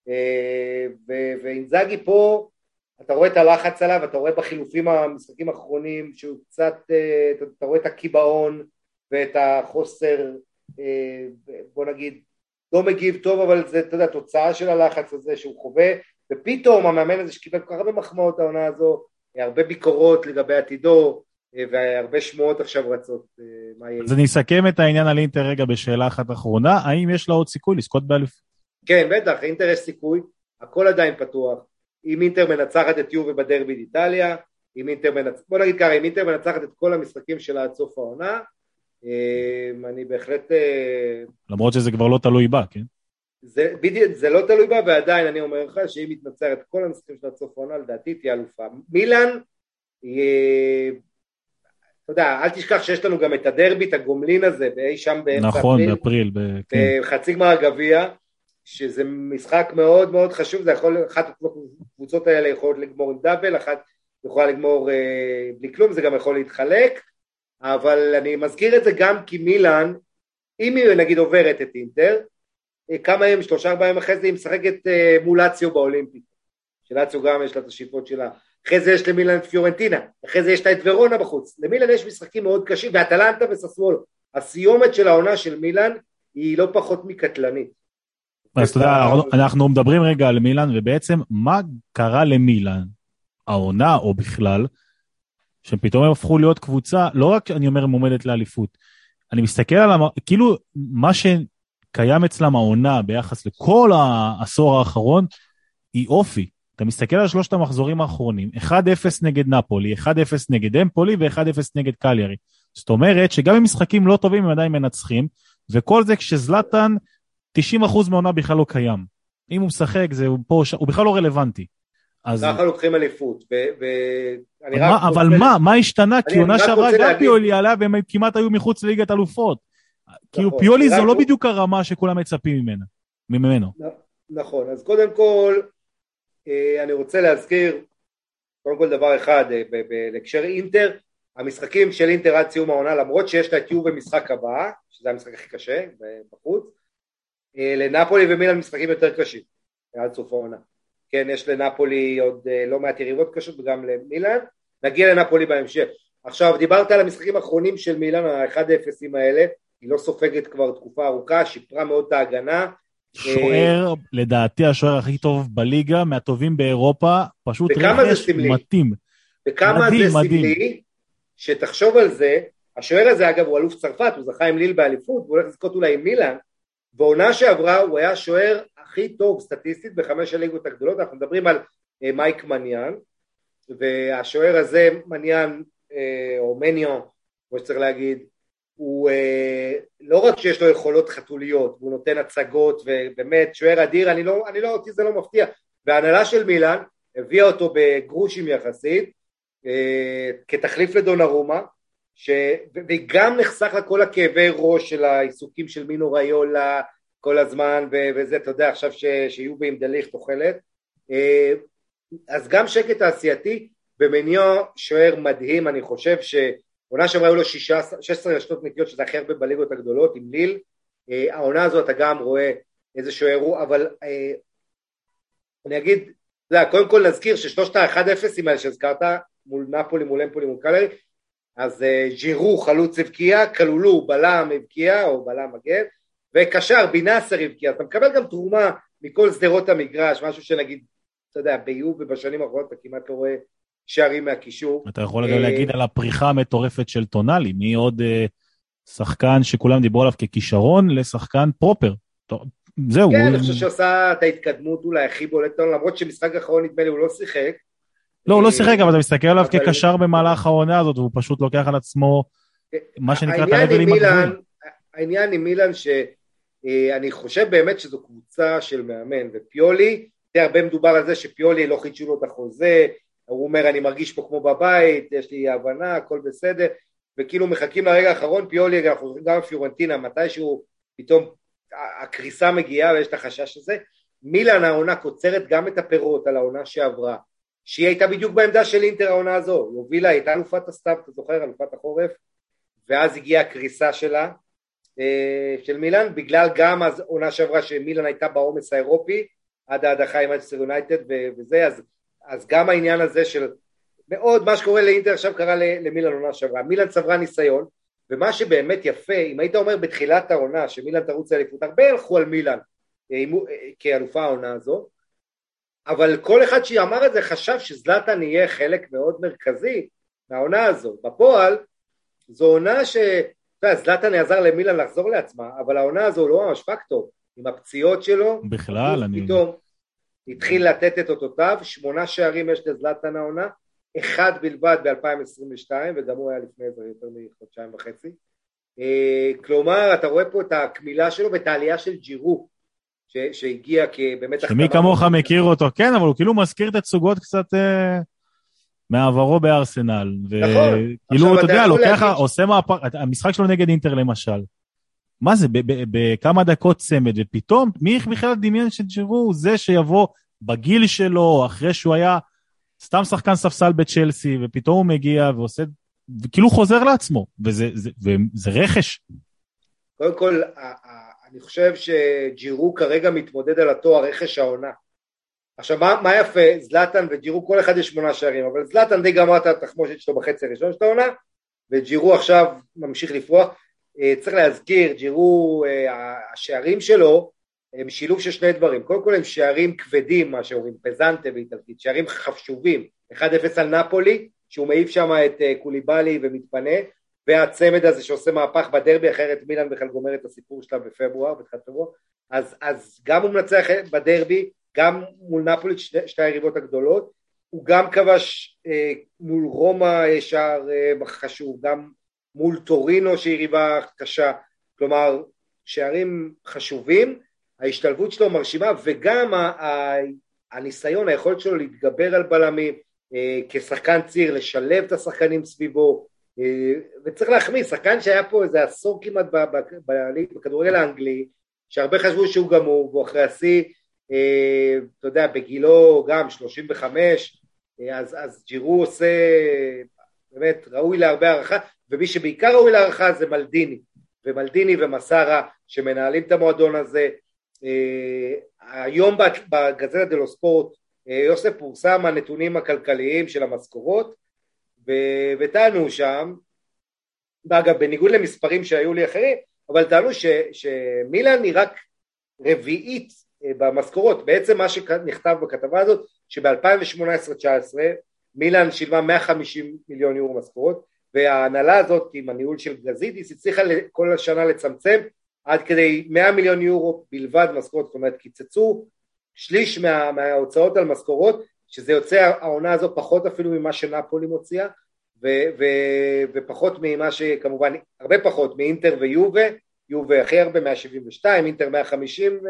[0.07, 0.88] אה,
[1.43, 2.50] ואינזאגי פה,
[3.01, 7.79] אתה רואה את הלחץ עליו, אתה רואה בחילופים המשחקים האחרונים שהוא קצת, אה, אתה רואה
[7.79, 8.63] את הקיבעון
[9.11, 10.31] ואת החוסר,
[10.79, 11.27] אה,
[11.73, 12.21] בוא נגיד,
[12.73, 15.93] לא מגיב טוב, אבל זה, אתה יודע, תוצאה של הלחץ הזה שהוא חווה,
[16.31, 21.23] ופתאום המאמן הזה שקיבל כל כך הרבה מחמאות העונה הזו, הרבה ביקורות לגבי עתידו,
[21.71, 23.45] והרבה שמועות עכשיו רצות אה,
[23.79, 24.03] מה יהיה.
[24.03, 27.47] אז אני אסכם את העניין על אינטר רגע בשאלה אחת אחרונה, האם יש לה עוד
[27.47, 28.31] סיכוי לזכות באלף?
[28.85, 30.21] כן, בטח, אינטר יש סיכוי,
[30.61, 31.59] הכל עדיין פתוח.
[32.05, 34.35] אם אינטר מנצחת את יובי בדרבי באיטליה,
[34.77, 37.97] אם אינטר מנצחת, בוא נגיד ככה, אם אינטר מנצחת את כל המשחקים שלה עד סוף
[37.97, 38.39] העונה,
[39.05, 40.51] אה, אני בהחלט...
[40.51, 42.81] אה, למרות שזה כבר לא תלוי בה, כן?
[43.41, 46.83] זה, בדיוק, זה לא תלוי בה, ועדיין אני אומר לך שאם היא מתנצרת את כל
[46.83, 48.63] המשחקים שלה עד העונה, לדעתי תהיה אלופה.
[48.91, 49.38] מילאן,
[52.03, 55.48] אתה יודע, אל תשכח שיש לנו גם את הדרבי, את הגומלין הזה, באי שם באמצע
[55.48, 56.31] נכון, באפריל.
[56.69, 57.00] כן.
[57.01, 58.07] בחצי גמר הגביע,
[58.65, 61.29] שזה משחק מאוד מאוד חשוב, זה יכול, אחת
[61.95, 63.83] הקבוצות האלה יכולות לגמור עם דאבל, אחת
[64.25, 67.01] יכולה לגמור אה, בלי כלום, זה גם יכול להתחלק,
[67.62, 69.93] אבל אני מזכיר את זה גם כי מילאן,
[70.60, 72.24] אם היא נגיד עוברת את אינטר, אה,
[73.03, 76.24] כמה ימים, שלושה ארבעה ימים אחרי זה היא משחקת אה, מול לאציו באולימפיק,
[76.83, 78.29] שלאציו גם יש לה את השאיפות שלה,
[78.67, 82.05] אחרי זה יש למילאן את פיורנטינה, אחרי זה יש לה את ורונה בחוץ, למילאן יש
[82.05, 84.03] משחקים מאוד קשים, ואטלנטה וססוולו,
[84.36, 85.91] הסיומת של העונה של מילאן
[86.36, 87.81] היא לא פחות מקטלנית.
[88.55, 91.62] אז אתה יודע, אנחנו מדברים רגע על מילאן, ובעצם מה
[91.93, 92.83] קרה למילאן,
[93.48, 94.67] העונה או בכלל,
[95.63, 98.77] שפתאום הם הפכו להיות קבוצה, לא רק אני אומר מועמדת לאליפות,
[99.33, 100.01] אני מסתכל על, המ...
[100.25, 101.13] כאילו מה
[101.91, 105.25] שקיים אצלם העונה ביחס לכל העשור האחרון,
[105.93, 106.50] היא אופי.
[106.75, 108.71] אתה מסתכל על שלושת המחזורים האחרונים, 1-0
[109.21, 110.05] נגד נפולי, 1-0
[110.50, 112.36] נגד אמפולי ו-1-0 נגד קליירי.
[112.74, 115.27] זאת אומרת שגם אם משחקים לא טובים הם עדיין מנצחים,
[115.71, 116.95] וכל זה כשזלטן
[117.60, 117.62] 90%
[118.10, 119.05] מהעונה בכלל לא קיים.
[119.51, 121.65] אם הוא משחק, זה, הוא, פה, הוא בכלל לא רלוונטי.
[122.25, 122.43] אז...
[122.43, 123.43] ככה לוקחים אליפות.
[123.51, 123.55] ו...
[123.81, 123.86] ו...
[124.79, 125.29] מה, אבל.
[125.29, 126.21] מה, מה השתנה?
[126.21, 127.17] כי עונה שעברה להגיד...
[127.17, 129.70] פיולי עלה והם כמעט היו מחוץ לליגת אלופות.
[130.32, 132.86] כאילו נכון, פיולי זו לא בדיוק הרמה שכולם מצפים ממנה,
[133.30, 133.72] ממנו.
[134.30, 135.62] נכון, אז קודם כל
[136.48, 137.82] אה, אני רוצה להזכיר
[138.63, 139.62] קודם כל דבר אחד אה,
[140.13, 140.98] בהקשר אינטר,
[141.36, 145.34] המשחקים של אינטר עד סיום העונה למרות שיש לה את יו במשחק הבא, שזה המשחק
[145.34, 145.86] הכי קשה
[146.32, 146.65] בחוץ,
[147.58, 149.41] אה, לנפולי ומילן משחקים יותר קשים
[149.96, 150.58] עד סוף העונה.
[151.10, 154.39] כן, יש לנפולי עוד לא מעט יריבות קשות וגם למילן,
[154.84, 155.88] נגיע לנפולי בהמשך.
[156.24, 159.46] עכשיו, דיברת על המשחקים האחרונים של מילן, ה-1-0ים האלה,
[159.81, 162.67] היא לא סופגת כבר תקופה ארוכה, שיפרה מאוד את ההגנה,
[163.13, 168.93] שוער, לדעתי השוער הכי טוב בליגה, מהטובים באירופה, פשוט רכש מתאים.
[169.50, 170.81] וכמה מדהים, זה סמלי,
[171.38, 172.39] שתחשוב על זה,
[172.77, 175.93] השוער הזה אגב הוא אלוף צרפת, הוא זכה עם ליל באליפות, והוא הולך לזכות אולי
[175.93, 176.35] עם מילאן,
[176.93, 181.59] בעונה שעברה הוא היה השוער הכי טוב סטטיסטית בחמש הליגות הגדולות, אנחנו מדברים על
[182.03, 182.93] אה, מייק מניאן,
[183.79, 185.61] והשוער הזה, מניאן,
[185.93, 187.01] אה, או מניון,
[187.50, 188.19] כמו שצריך להגיד,
[188.81, 194.23] הוא אה, לא רק שיש לו יכולות חתוליות, הוא נותן הצגות ובאמת שוער אדיר, אני
[194.23, 195.45] לא, אני לא, אותי זה לא מפתיע,
[195.86, 196.77] וההנהלה של מילאן
[197.15, 199.12] הביאה אותו בגרושים יחסית
[199.65, 201.62] אה, כתחליף לדונרומה
[202.15, 202.29] ש...
[202.88, 206.82] וגם נחסך לה כל הכאבי ראש של העיסוקים של מינו ריולה
[207.19, 207.95] כל הזמן ו...
[208.15, 209.06] וזה אתה יודע עכשיו ש...
[209.29, 210.58] שיהיו בים דליך תוחלת.
[211.12, 211.53] אה,
[212.29, 216.36] אז גם שקט תעשייתי במניו שוער מדהים אני חושב ש...
[216.91, 220.60] עונה שעברה היו לו 16 רשתות נקיות שזה הכי הרבה בליגות הגדולות עם ליל,
[221.12, 222.51] אה, העונה הזו אתה גם רואה
[222.95, 224.34] איזשהו אירוע, אבל אה,
[225.65, 226.12] אני אגיד,
[226.51, 229.01] יודע, קודם כל נזכיר ששלושת ה-1-0ים האלה שהזכרת
[229.45, 230.88] מול נפולי, מול אמפולי, מול קלרי,
[231.56, 235.84] אז אה, ג'ירו חלוץ הבקיע, כלולו בלם הבקיע או בלם מגן,
[236.36, 240.86] וקשר בינאסר הבקיע, אתה מקבל גם תרומה מכל שדרות המגרש, משהו שנגיד,
[241.32, 243.36] אתה יודע, ביוב ובשנים האחרונות אתה כמעט לא רואה
[243.88, 244.86] שערים מהקישור.
[244.89, 248.26] אתה יכול גם להגיד על הפריחה המטורפת של טונאלי, מי עוד אה,
[248.89, 251.94] שחקן שכולם דיברו עליו ככישרון לשחקן פרופר.
[252.89, 253.12] זהו.
[253.12, 257.00] כן, אני חושב שעושה את ההתקדמות אולי הכי בולטת, למרות שמשחק האחרון נדמה לי הוא
[257.00, 257.52] לא שיחק.
[258.26, 261.63] לא, הוא לא שיחק, אבל אתה מסתכל עליו כקשר במהלך העונה הזאת, והוא פשוט לוקח
[261.67, 262.24] על עצמו
[263.00, 264.41] מה שנקרא את הלבלים הגבוהים.
[264.94, 270.89] העניין עם מילאן שאני אה, חושב באמת שזו קבוצה של מאמן, ופיולי, תראה, הרבה מדובר
[270.89, 272.88] על זה שפיולי לא חידשו לו את החוזה,
[273.25, 276.67] הוא אומר אני מרגיש פה כמו בבית, יש לי הבנה, הכל בסדר,
[277.17, 280.63] וכאילו מחכים לרגע האחרון, פיולי, אנחנו גם פיורנטינה, מתישהו
[280.97, 281.34] פתאום
[282.01, 283.77] הקריסה מגיעה ויש את החשש הזה,
[284.23, 287.17] מילאן העונה קוצרת גם את הפירות על העונה שעברה,
[287.65, 291.43] שהיא הייתה בדיוק בעמדה של אינטר העונה הזו, היא הובילה, הייתה אלופת הסתיו, אתה זוכר,
[291.43, 292.12] אלופת החורף,
[292.89, 294.31] ואז הגיעה הקריסה שלה,
[294.99, 299.27] אה, של מילאן, בגלל גם העונה שעברה שמילאן הייתה בעומס האירופי,
[299.67, 300.97] עד ההדחה עם אצטר יונייטד
[301.38, 301.81] וזה, אז
[302.25, 303.51] אז גם העניין הזה של
[304.10, 307.65] מאוד מה שקורה לאינטר עכשיו קרה למילן עונה שעברה, מילן צברה ניסיון
[308.10, 312.57] ומה שבאמת יפה, אם היית אומר בתחילת העונה שמילן תרוץ לאליפות, הרבה הלכו על מילן
[313.12, 314.88] אה, אה, כאלופה העונה הזו,
[315.88, 319.88] אבל כל אחד שאמר את זה חשב שזלטן יהיה חלק מאוד מרכזי
[320.29, 320.97] מהעונה הזו.
[321.03, 321.57] בפועל
[322.27, 322.97] זו עונה ש...
[323.60, 328.03] אתה יודע, זלטן יעזר למילן לחזור לעצמה, אבל העונה הזו לא ממש פקטור, עם הפציעות
[328.03, 328.41] שלו.
[328.49, 329.25] בכלל, אני...
[329.25, 329.55] פתאום,
[330.27, 333.47] התחיל לתת את אותותיו, שמונה שערים יש לזלטן העונה,
[333.99, 338.07] אחד בלבד ב-2022 וגם הוא היה לפני זה יותר מחודשיים וחצי.
[338.79, 342.47] אה, כלומר, אתה רואה פה את הקמילה שלו ואת העלייה של ג'ירו,
[343.31, 344.39] שהגיע כבאמת...
[344.41, 347.99] שמי כמוך מכיר אותו, כן, אבל הוא כאילו מזכיר את התסוגות קצת אה,
[348.89, 350.15] מעברו בארסנל.
[350.29, 350.95] נכון.
[351.05, 354.41] וכאילו, אתה יודע, לוקח, עושה מהפך, המשחק שלו נגד אינטר למשל.
[355.21, 355.47] מה זה,
[355.91, 360.07] בכמה דקות צמד, ופתאום, מי בכלל דמיין שג'ירו הוא זה שיבוא
[360.41, 362.19] בגיל שלו, אחרי שהוא היה
[362.84, 365.63] סתם שחקן ספסל בצ'לסי, ופתאום הוא מגיע ועושה
[366.31, 368.99] כאילו חוזר לעצמו, וזה זה, וזה רכש.
[369.97, 370.41] קודם כל,
[371.29, 374.71] אני חושב שג'ירו כרגע מתמודד על התואר רכש העונה.
[375.57, 376.39] עכשיו, מה, מה יפה?
[376.60, 380.45] זלאטן וג'ירו, כל אחד יש שמונה שערים, אבל זלאטן די גמר את התחמושת שלו בחצי
[380.45, 381.05] הראשון של העונה,
[381.71, 383.55] וג'ירו עכשיו ממשיך לפרוח.
[383.99, 387.32] אה, צריך להזכיר, ג'ירו, אה, השערים שלו
[387.73, 388.84] הם שילוב של שני דברים.
[388.84, 392.88] קודם כל הם שערים כבדים, מה שאומרים, פזנטה באיטלקית, שערים חשובים.
[393.13, 396.75] 1-0 על נפולי, שהוא מעיף שם את אה, קוליבאלי ומתפנה,
[397.27, 401.88] והצמד הזה שעושה מהפך בדרבי, אחרת מילאן בכלל גומר את הסיפור שלה בפברואר, בתחילת פברואר,
[402.30, 407.12] אז, אז גם הוא מנצח בדרבי, גם מול נפולי, שתי, שתי היריבות הגדולות,
[407.49, 411.89] הוא גם כבש אה, מול רומא שער אה, חשוב, גם
[412.36, 414.32] מול טורינו שהיא יריבה קשה,
[414.78, 415.24] כלומר
[415.65, 417.20] שערים חשובים,
[417.60, 419.34] ההשתלבות שלו מרשימה וגם
[420.52, 422.74] הניסיון, היכולת שלו להתגבר על בלמים,
[423.13, 426.08] אה, כשחקן ציר, לשלב את השחקנים סביבו,
[426.39, 426.74] אה,
[427.06, 429.26] וצריך להחמיא, שחקן שהיה פה איזה עשור כמעט
[430.36, 431.28] בכדורגל האנגלי,
[431.70, 433.63] שהרבה חשבו שהוא גמור, והוא אחרי השיא,
[434.12, 437.38] אה, אתה יודע, בגילו גם 35,
[437.94, 439.06] אז, אז ג'ירו עושה,
[440.32, 441.58] באמת, ראוי להרבה הערכה,
[441.91, 443.80] ומי שבעיקר ראוי להערכה זה מלדיני,
[444.25, 447.10] ומלדיני ומסארה שמנהלים את המועדון הזה.
[448.62, 449.17] היום
[449.49, 450.73] בגזלת דלו ספורט
[451.06, 454.15] יוסף פורסם הנתונים הכלכליים של המשכורות
[455.39, 456.34] וטענו שם,
[457.45, 459.38] ואגב בניגוד למספרים שהיו לי אחרים,
[459.69, 460.10] אבל טענו
[460.51, 461.80] שמילן היא רק
[462.45, 463.10] רביעית
[463.45, 467.80] אה, במשכורות, בעצם מה שנכתב בכתבה הזאת שב-2018-2019
[468.36, 474.45] מילן שילמה 150 מיליון יורו משכורות וההנהלה הזאת עם הניהול של גזידיס הצליחה כל השנה
[474.45, 475.02] לצמצם
[475.43, 478.86] עד כדי 100 מיליון יורו בלבד משכורות, זאת אומרת קיצצו
[479.36, 484.67] שליש מה, מההוצאות על משכורות, שזה יוצא העונה הזו פחות אפילו ממה שנפולי מוציאה,
[485.24, 485.28] ו,
[485.60, 485.65] ו,
[486.34, 489.41] ופחות ממה שכמובן, הרבה פחות מאינטר ויובה,
[489.89, 492.47] יובה הכי הרבה 172, אינטר 150, ו,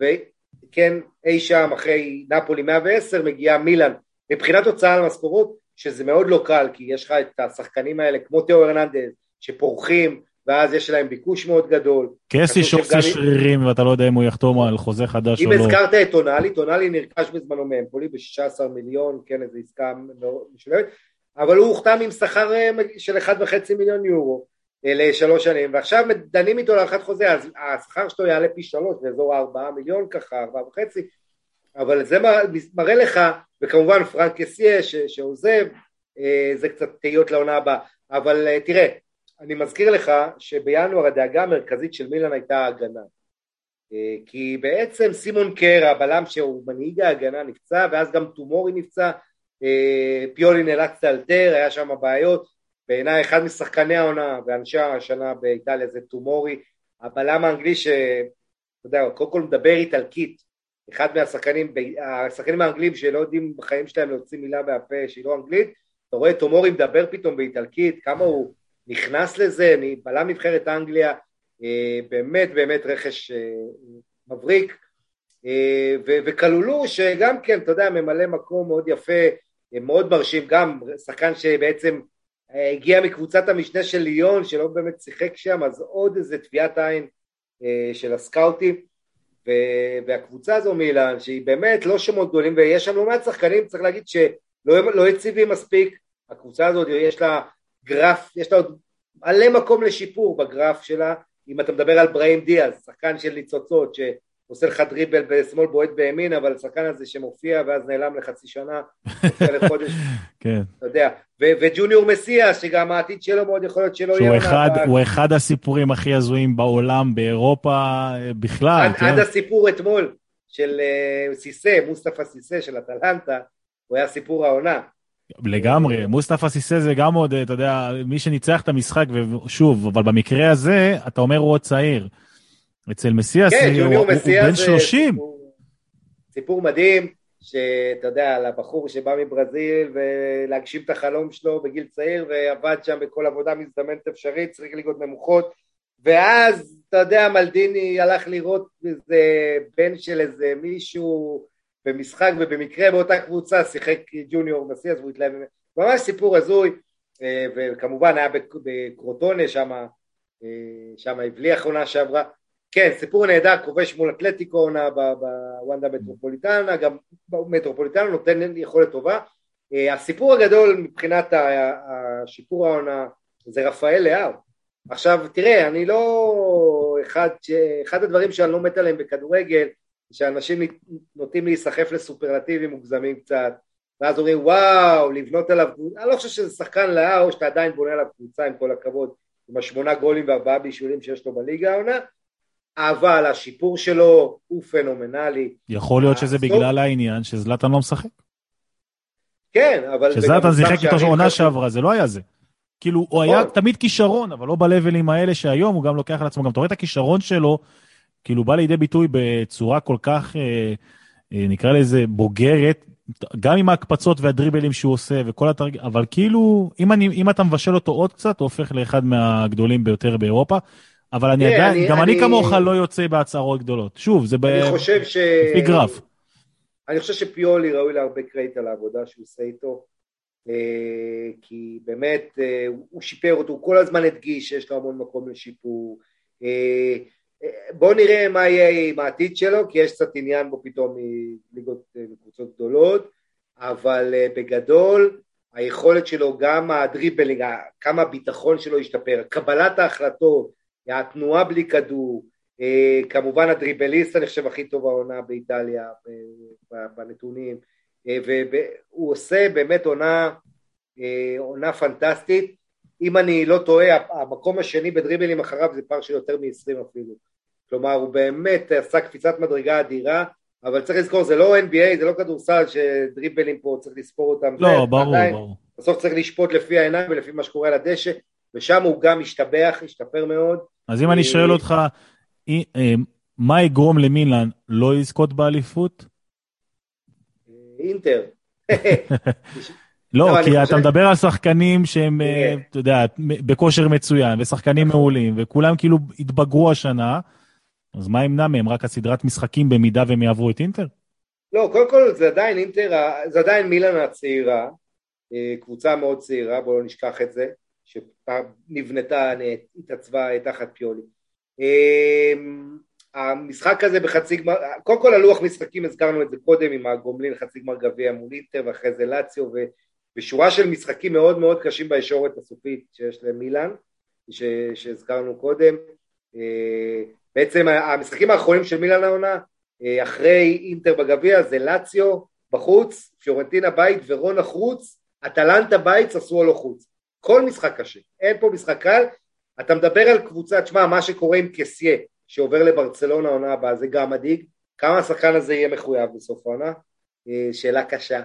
[0.00, 3.92] וכן אי שם אחרי נפולי 110 מגיעה מילאן.
[4.32, 8.40] מבחינת הוצאה על משכורות, שזה מאוד לא קל, כי יש לך את השחקנים האלה כמו
[8.40, 12.08] תיאו הרננדז, שפורחים, ואז יש להם ביקוש מאוד גדול.
[12.28, 15.54] קסי שעושה שרירים ואתה לא יודע אם הוא יחתום על חוזה חדש או לא.
[15.54, 19.92] אם הזכרת את טונאלי, טונאלי נרכש בזמנו מאמפולי ב-16 מיליון, כן, איזו עסקה
[20.54, 20.86] משולמת,
[21.38, 24.46] אבל הוא הוחתם עם שכר אה, של 1.5 מיליון יורו
[24.86, 29.34] אה, לשלוש שנים, ועכשיו דנים איתו להארכת חוזה, אז השכר שלו יעלה פי שלוש, באזור
[29.34, 31.00] ה-4 מיליון ככה, 4.5,
[31.76, 32.18] אבל זה
[32.74, 33.20] מראה לך,
[33.62, 35.66] וכמובן פרנק קסיה שעוזב,
[36.18, 37.78] אה, זה קצת תהיות לעונה הבאה,
[38.10, 38.88] אבל תראה,
[39.40, 43.00] אני מזכיר לך שבינואר הדאגה המרכזית של מילן הייתה ההגנה.
[43.92, 49.10] אה, כי בעצם סימון קר, הבלם שהוא מנהיג ההגנה נפצע, ואז גם טומורי נפצע,
[49.62, 52.60] אה, פיולי נאלץ לאלתר, היה שם בעיות.
[52.88, 56.62] בעיניי אחד משחקני העונה ואנשי השנה באיטליה זה טומורי,
[57.00, 57.96] הבלם האנגלי שאתה
[58.84, 60.42] יודע, קודם כל מדבר איטלקית,
[60.92, 65.68] אחד מהשחקנים, השחקנים האנגלים שלא יודעים בחיים שלהם להוציא מילה מהפה שהיא לא אנגלית,
[66.08, 68.54] אתה רואה טומורי מדבר פתאום באיטלקית, כמה הוא
[68.86, 71.14] נכנס לזה, בלם נבחרת אנגליה,
[71.62, 73.36] אה, באמת באמת רכש אה,
[74.28, 74.76] מבריק,
[75.46, 79.22] אה, וכלולו שגם כן, אתה יודע, ממלא מקום מאוד יפה,
[79.72, 82.00] מאוד מרשים, גם שחקן שבעצם
[82.50, 87.06] הגיע מקבוצת המשנה של ליון, שלא באמת שיחק שם, אז עוד איזה טביעת עין
[87.92, 88.80] של הסקאוטים,
[90.06, 94.08] והקבוצה הזו מילאן, שהיא באמת לא שמות גדולים, ויש שם לא מעט שחקנים, צריך להגיד
[94.08, 95.98] שלא לא יציבים מספיק,
[96.30, 97.42] הקבוצה הזאת יש לה
[97.84, 98.78] גרף, יש לה עוד
[99.26, 101.14] מלא מקום לשיפור בגרף שלה,
[101.48, 103.94] אם אתה מדבר על בראים דיאז, שחקן של ניצוצות
[104.50, 108.80] שעושה לך דריבל בשמאל בועט בימין, אבל השחקן הזה שמופיע ואז נעלם לחצי שנה,
[109.24, 109.90] מופיע לחודש,
[110.40, 110.62] כן.
[110.78, 111.08] אתה יודע,
[111.40, 114.36] ו- וג'וניור מסיה, שגם העתיד שלו מאוד יכול להיות שלא יהיה...
[114.36, 117.74] אחד, הוא אחד הסיפורים הכי הזויים בעולם, באירופה
[118.14, 119.06] אה, בכלל, עד, כן?
[119.06, 120.14] עד הסיפור אתמול
[120.48, 123.38] של uh, סיסה, מוסטפא סיסה של אטלנטה,
[123.86, 124.80] הוא היה סיפור העונה.
[125.44, 129.06] לגמרי, מוסטפא סיסא זה גם עוד, אתה יודע, מי שניצח את המשחק,
[129.44, 132.08] ושוב, אבל במקרה הזה, אתה אומר הוא עוד צעיר.
[132.90, 134.06] אצל מסיאס כן, הוא, הוא, הוא
[134.42, 135.10] בן 30.
[135.10, 135.54] סיפור,
[136.30, 142.76] סיפור מדהים, שאתה יודע, על הבחור שבא מברזיל ולהגשים את החלום שלו בגיל צעיר ועבד
[142.82, 145.52] שם בכל עבודה מזדמנת אפשרית, צריך ליגות נמוכות,
[146.04, 149.22] ואז, אתה יודע, מלדיני הלך לראות איזה
[149.76, 151.46] בן של איזה מישהו
[151.84, 155.32] במשחק ובמקרה באותה קבוצה שיחק ג'וניור מסי אז הוא התלהב
[155.76, 156.72] ממש סיפור הזוי
[157.22, 159.72] אה, וכמובן היה בקרוטונה שם
[160.42, 160.48] אה,
[160.96, 162.24] שם הבליח עונה שעברה
[162.72, 166.96] כן סיפור נהדר כובש מול אתלטיקו עונה בוונדה מטרופוליטנה גם
[167.32, 169.18] מטרופוליטנה נותן יכולת טובה.
[169.92, 171.32] הסיפור הגדול מבחינת
[172.22, 173.06] השיפור העונה
[173.46, 174.32] זה רפאל לאהו.
[174.90, 177.28] עכשיו תראה, אני לא אחד,
[177.86, 179.68] אחד הדברים שאני לא מת עליהם בכדורגל,
[180.12, 180.60] שאנשים
[181.16, 183.52] נוטים להיסחף לסופרלטיבים מוגזמים קצת,
[184.00, 188.06] ואז אומרים וואו, לבנות עליו, אני לא חושב שזה שחקן לאהו שאתה עדיין בונה עליו
[188.16, 189.10] קבוצה עם כל הכבוד,
[189.48, 191.98] עם השמונה גולים וארבעה בישולים שיש לו בליגה העונה,
[192.88, 195.48] אבל השיפור שלו הוא פנומנלי.
[195.68, 198.08] יכול להיות שזה בגלל העניין שזלאטן לא משחק.
[199.52, 200.12] כן, אבל...
[200.14, 202.20] שזלאטן שיחק איתו עונה שעברה, זה לא היה זה.
[202.80, 203.50] כאילו, הוא היה נכון.
[203.54, 206.42] תמיד כישרון, אבל לא בלבלים האלה שהיום הוא גם לוקח על עצמו.
[206.42, 207.58] גם אתה רואה את הכישרון שלו,
[208.24, 210.74] כאילו בא לידי ביטוי בצורה כל כך, אה,
[211.32, 212.86] אה, נקרא לזה בוגרת,
[213.40, 215.78] גם עם ההקפצות והדריבלים שהוא עושה וכל התרג...
[215.78, 220.16] אבל כאילו, אם, אני, אם אתה מבשל אותו עוד קצת, הוא הופך לאחד מהגדולים ביותר
[220.16, 220.58] באירופה.
[221.12, 223.96] אבל אני עדיין, גם אני, כמוך לא יוצא בהצהרות גדולות.
[223.96, 224.36] שוב, זה
[225.50, 226.00] לפי גרף.
[226.88, 229.84] אני חושב שפיולי ראוי להרבה קרדיט על העבודה שהוא עושה איתו.
[230.48, 235.28] אה, כי באמת אה, הוא שיפר אותו, הוא כל הזמן הדגיש שיש לו המון מקום
[235.28, 235.98] לשיפור.
[236.42, 236.96] אה,
[237.72, 240.96] בואו נראה מה יהיה עם העתיד שלו, כי יש קצת עניין בו פתאום
[241.52, 243.10] מליגות מקבוצות גדולות,
[243.58, 245.20] אבל בגדול
[245.52, 247.44] היכולת שלו, גם הדריבלינג,
[247.80, 250.50] כמה הביטחון שלו השתפר, קבלת ההחלטות,
[250.98, 252.24] התנועה בלי כדור,
[253.10, 255.88] כמובן הדריבליסט אני חושב הכי טוב העונה באיטליה
[256.96, 257.56] בנתונים,
[258.08, 260.30] אה, והוא עושה באמת עונה,
[261.00, 262.56] אה, עונה פנטסטית.
[263.02, 267.14] אם אני לא טועה, המקום השני בדריבלים אחריו זה פער של יותר מ-20 אפילו.
[267.68, 270.24] כלומר, הוא באמת עשה קפיצת מדרגה אדירה,
[270.64, 274.56] אבל צריך לזכור, זה לא NBA, זה לא כדורסל שדריבלים פה צריך לספור אותם.
[274.58, 275.56] לא, זה, ברור, עדיין, ברור.
[275.78, 278.12] בסוף צריך לשפוט לפי העיניים ולפי מה שקורה על הדשא,
[278.54, 280.58] ושם הוא גם השתבח, השתפר מאוד.
[280.88, 281.74] אז אם אני שואל אותך,
[283.38, 286.04] מה יגרום למילן לא לזכות באליפות?
[287.78, 288.22] אינטר.
[290.14, 295.00] לא, לא כי אתה מדבר על שחקנים שהם, אה, אתה יודע, בכושר מצוין, ושחקנים נכון.
[295.00, 297.20] מעולים, וכולם כאילו התבגרו השנה,
[297.94, 298.68] אז מה ימנע מהם?
[298.68, 300.86] רק הסדרת משחקים במידה והם יעברו את אינטר?
[301.52, 302.90] לא, קודם כל זה עדיין אינטר,
[303.26, 304.68] זה עדיין מילאן הצעירה,
[305.32, 307.46] אה, קבוצה מאוד צעירה, בואו לא נשכח את זה,
[307.90, 309.32] שנבנתה,
[309.78, 311.02] התעצבה תחת פיולי.
[311.60, 312.32] אה,
[313.14, 317.60] המשחק הזה בחצי גמר, קודם כל הלוח משחקים הזכרנו את זה קודם עם הגומלין חצי
[317.60, 319.50] גמר גביע מול אינטר ואחרי זה לאציו
[320.16, 323.70] ושורה של משחקים מאוד מאוד קשים בישורת הסופית שיש למילאן
[324.74, 325.76] שהזכרנו קודם
[326.36, 327.02] אה,
[327.34, 329.38] בעצם המשחקים האחרונים של מילאן העונה
[329.82, 332.18] אה, אחרי אינטר בגביע זה לאציו
[332.52, 336.89] בחוץ, פיורנטינה בית ורונה חוץ, אטלנטה בית עשו לו חוץ
[337.20, 339.04] כל משחק קשה, אין פה משחק קל
[339.60, 344.10] אתה מדבר על קבוצה, תשמע מה שקורה עם קסיה שעובר לברצלונה העונה הבאה, זה גם
[344.10, 344.44] מדאיג.
[344.78, 346.72] כמה השחקן הזה יהיה מחויב בסוף העונה?
[347.28, 348.22] אה, שאלה קשה.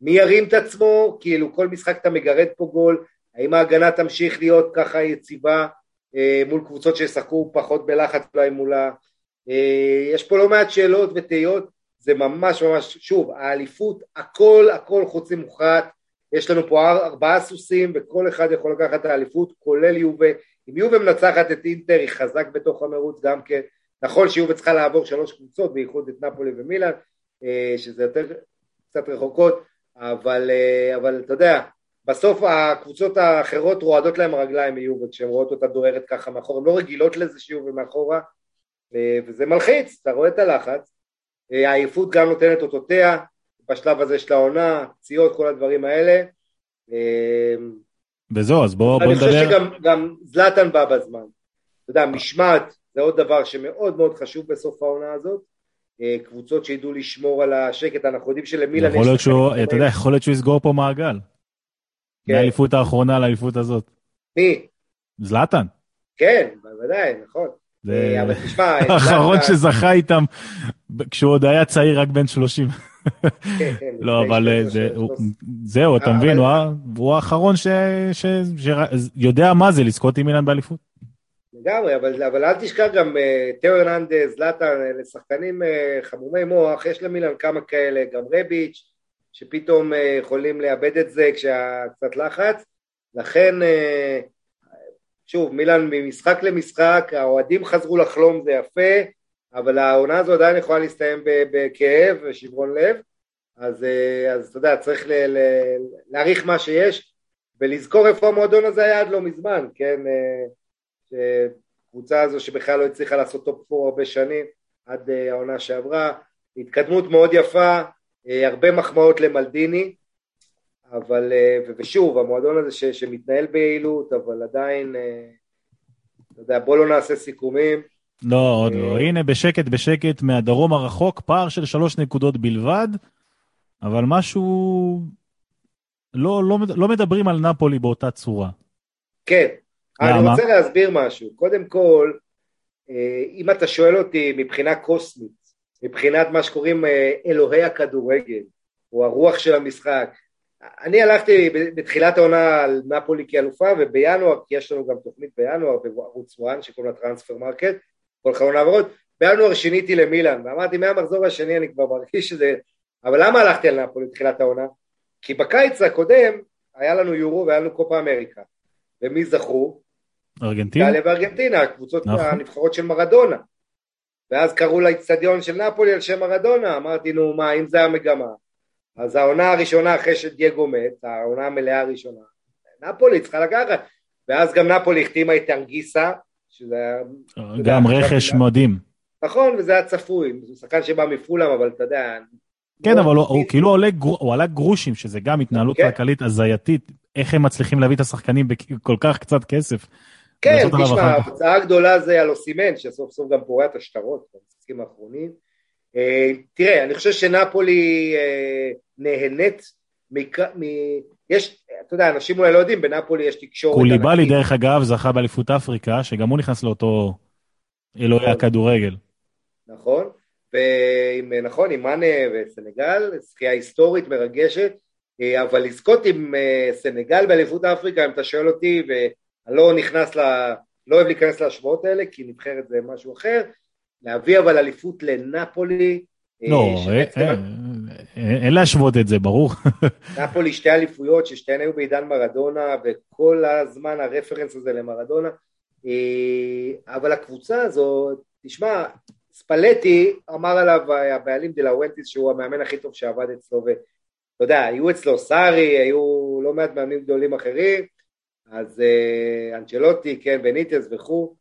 [0.00, 1.18] מי ירים את עצמו?
[1.20, 3.04] כאילו כל משחק אתה מגרד פה גול,
[3.34, 5.66] האם ההגנה תמשיך להיות ככה יציבה
[6.16, 8.90] אה, מול קבוצות שישחקו פחות בלחץ אולי מולה?
[9.48, 15.32] אה, יש פה לא מעט שאלות ותהיות, זה ממש ממש, שוב, האליפות, הכל הכל חוץ
[15.32, 15.88] ממוחרט,
[16.32, 20.26] יש לנו פה ארבעה סוסים וכל אחד יכול לקחת את האליפות, כולל יובה,
[20.68, 23.60] אם יובה מנצחת את אינטר היא חזק בתוך המרוץ גם כן,
[24.02, 26.92] נכון שיובה צריכה לעבור שלוש קבוצות, בייחוד את נפולי ומילאן,
[27.44, 28.26] אה, שזה יותר
[28.90, 29.62] קצת רחוקות,
[29.96, 31.62] אבל, אה, אבל אתה יודע,
[32.04, 36.78] בסוף הקבוצות האחרות רועדות להם הרגליים מיובה כשהן רואות אותה דוהרת ככה מאחורה, הן לא
[36.78, 38.20] רגילות לזה שיובה מאחורה,
[38.94, 40.92] אה, וזה מלחיץ, אתה רואה את הלחץ,
[41.50, 43.18] העייפות גם נותנת אותותיה
[43.70, 46.22] בשלב הזה של העונה, פציעות, כל הדברים האלה,
[48.30, 49.28] וזהו, אז בואו בוא נדבר...
[49.28, 51.24] אני חושב שגם זלאטן בא בזמן.
[51.84, 55.40] אתה יודע, משמעת זה עוד דבר שמאוד מאוד חשוב בסוף העונה הזאת.
[56.00, 60.12] אה, קבוצות שידעו לשמור על השקט, אנחנו יודעים שלמילן יכול להיות שהוא, אתה יודע, יכול
[60.12, 61.18] להיות שהוא יסגור פה מעגל.
[62.26, 62.32] כן.
[62.32, 63.90] מהאליפות האחרונה לאליפות הזאת.
[64.36, 64.66] מי?
[65.18, 65.66] זלאטן.
[66.16, 67.48] כן, בוודאי, נכון.
[67.82, 70.24] זה אה, אבל תשמע, האחרון שזכה איתם
[71.10, 72.68] כשהוא עוד היה צעיר רק בן 30.
[73.58, 74.62] כן, לא, אבל אה,
[75.64, 76.38] זהו, אתה מבין,
[76.96, 77.54] הוא האחרון
[78.12, 80.80] שיודע מה זה לזכות עם אילן באליפות.
[81.52, 85.62] לגמרי, אבל אל תשכח גם אה, תאו הרננדז, לטן, אלה שחקנים
[86.02, 88.82] חמומי מוח, יש למילן כמה כאלה, גם רביץ',
[89.32, 92.64] שפתאום יכולים לאבד את זה כשקצת לחץ,
[93.14, 93.54] לכן
[95.26, 99.10] שוב, מילאן ממשחק למשחק, האוהדים חזרו לחלום, זה יפה,
[99.56, 102.96] אבל העונה הזו עדיין יכולה להסתיים בכאב ושברון לב,
[103.56, 105.38] אז, אה, אז אתה יודע, צריך ל, ל,
[106.10, 107.14] להעריך מה שיש
[107.60, 110.00] ולזכור איפה המועדון הזה היה עד לא מזמן, כן?
[111.14, 111.46] אה,
[111.90, 114.46] קבוצה הזו שבכלל לא הצליחה לעשות top four הרבה שנים,
[114.86, 116.18] עד אה, העונה שעברה,
[116.56, 117.82] התקדמות מאוד יפה,
[118.28, 119.94] הרבה מחמאות למלדיני,
[120.92, 121.32] אבל,
[121.76, 124.96] ושוב, המועדון הזה ש, שמתנהל ביעילות, אבל עדיין,
[126.32, 127.82] אתה יודע, בוא לא נעשה סיכומים.
[128.22, 128.98] לא, עוד לא.
[128.98, 132.88] הנה, בשקט בשקט מהדרום הרחוק, פער של שלוש נקודות בלבד,
[133.82, 135.00] אבל משהו...
[136.14, 138.50] לא, לא, לא מדברים על נפולי באותה צורה.
[139.26, 139.46] כן,
[140.00, 140.18] למה?
[140.18, 141.30] אני רוצה להסביר משהו.
[141.36, 142.12] קודם כל,
[142.90, 145.46] אה, אם אתה שואל אותי מבחינה קוסמית,
[145.82, 148.42] מבחינת מה שקוראים אה, אלוהי הכדורגל,
[148.92, 150.14] או הרוח של המשחק,
[150.62, 156.36] אני הלכתי בתחילת העונה על נפולי כאלופה, ובינואר, כי יש לנו גם תוכנית בינואר בערוץ
[156.40, 157.76] 1 שקוראים לה Transfer Market,
[158.26, 158.88] כל חלון העברות,
[159.20, 162.54] בינואר שיניתי למילאן, ואמרתי מהמחזור השני אני כבר מרגיש שזה...
[163.04, 164.66] אבל למה הלכתי על נפולי בתחילת העונה?
[165.22, 166.34] כי בקיץ הקודם
[166.74, 168.42] היה לנו יורו והיה לנו קופה אמריקה,
[169.02, 169.80] ומי זכו?
[170.42, 170.86] ארגנטינה?
[170.86, 172.20] איטליה וארגנטינה, הקבוצות נכון.
[172.20, 173.36] הנבחרות של מרדונה.
[174.30, 178.30] ואז קראו לאצטדיון של נפולי על שם מרדונה, אמרתי נו מה, אם זה המגמה.
[178.96, 182.20] אז העונה הראשונה אחרי שדייגו מת, העונה המלאה הראשונה,
[182.82, 183.86] נפולי צריכה לקחת.
[184.28, 186.12] ואז גם נפולי החתימה את אנגיסה,
[186.58, 186.96] שזה היה...
[187.62, 188.78] גם רכש מדהים.
[189.24, 192.18] נכון, וזה היה צפוי, זה שחקן שבא מפולם, אבל אתה יודע...
[192.82, 195.90] כן, אבל הוא כאילו הוא עלה גרושים, שזה גם התנהלות כן.
[195.90, 199.86] כלכלית הזייתית, איך הם מצליחים להביא את השחקנים בכל כך קצת כסף.
[200.40, 205.30] כן, תשמע, ההוצאה הגדולה זה על אוסימן, שסוף סוף גם פורע את השטרות במשחקים האחרונים.
[205.96, 209.62] אה, תראה, אני חושב שנפולי אה, נהנית
[211.30, 213.76] יש, אתה יודע, אנשים אולי לא יודעים, בנפולי יש תקשורת...
[213.76, 217.14] קוליבאלי, דרך אגב, זכה באליפות אפריקה, שגם הוא נכנס לאותו
[218.00, 218.32] אלוהי נכון.
[218.32, 218.96] הכדורגל.
[219.68, 220.08] נכון,
[220.52, 224.72] ועם, נכון, עם מאנה וסנגל, זכייה היסטורית מרגשת,
[225.20, 230.16] אה, אבל לזכות עם אה, סנגל באליפות אפריקה, אם אתה שואל אותי, ואני לא נכנס
[230.16, 230.20] ל...
[230.86, 233.42] לא אוהב להיכנס להשוואות האלה, כי נבחרת זה משהו אחר,
[234.02, 236.04] להביא אבל אליפות לנפולי,
[236.42, 236.76] לא,
[238.16, 239.50] אין להשוות את זה, ברור.
[240.22, 245.28] נפולי שתי אליפויות ששתיהן היו בעידן מרדונה, וכל הזמן הרפרנס הזה למרדונה.
[245.86, 248.10] אה, אבל הקבוצה הזו,
[248.46, 248.84] תשמע,
[249.32, 253.80] ספלטי אמר עליו הבעלים דה לאורנטיס שהוא המאמן הכי טוב שעבד אצלו, ואתה
[254.40, 257.84] יודע, היו אצלו סארי, היו לא מעט מאמנים גדולים אחרים,
[258.50, 261.34] אז אה, אנצ'לוטי, כן, בניטס וכו',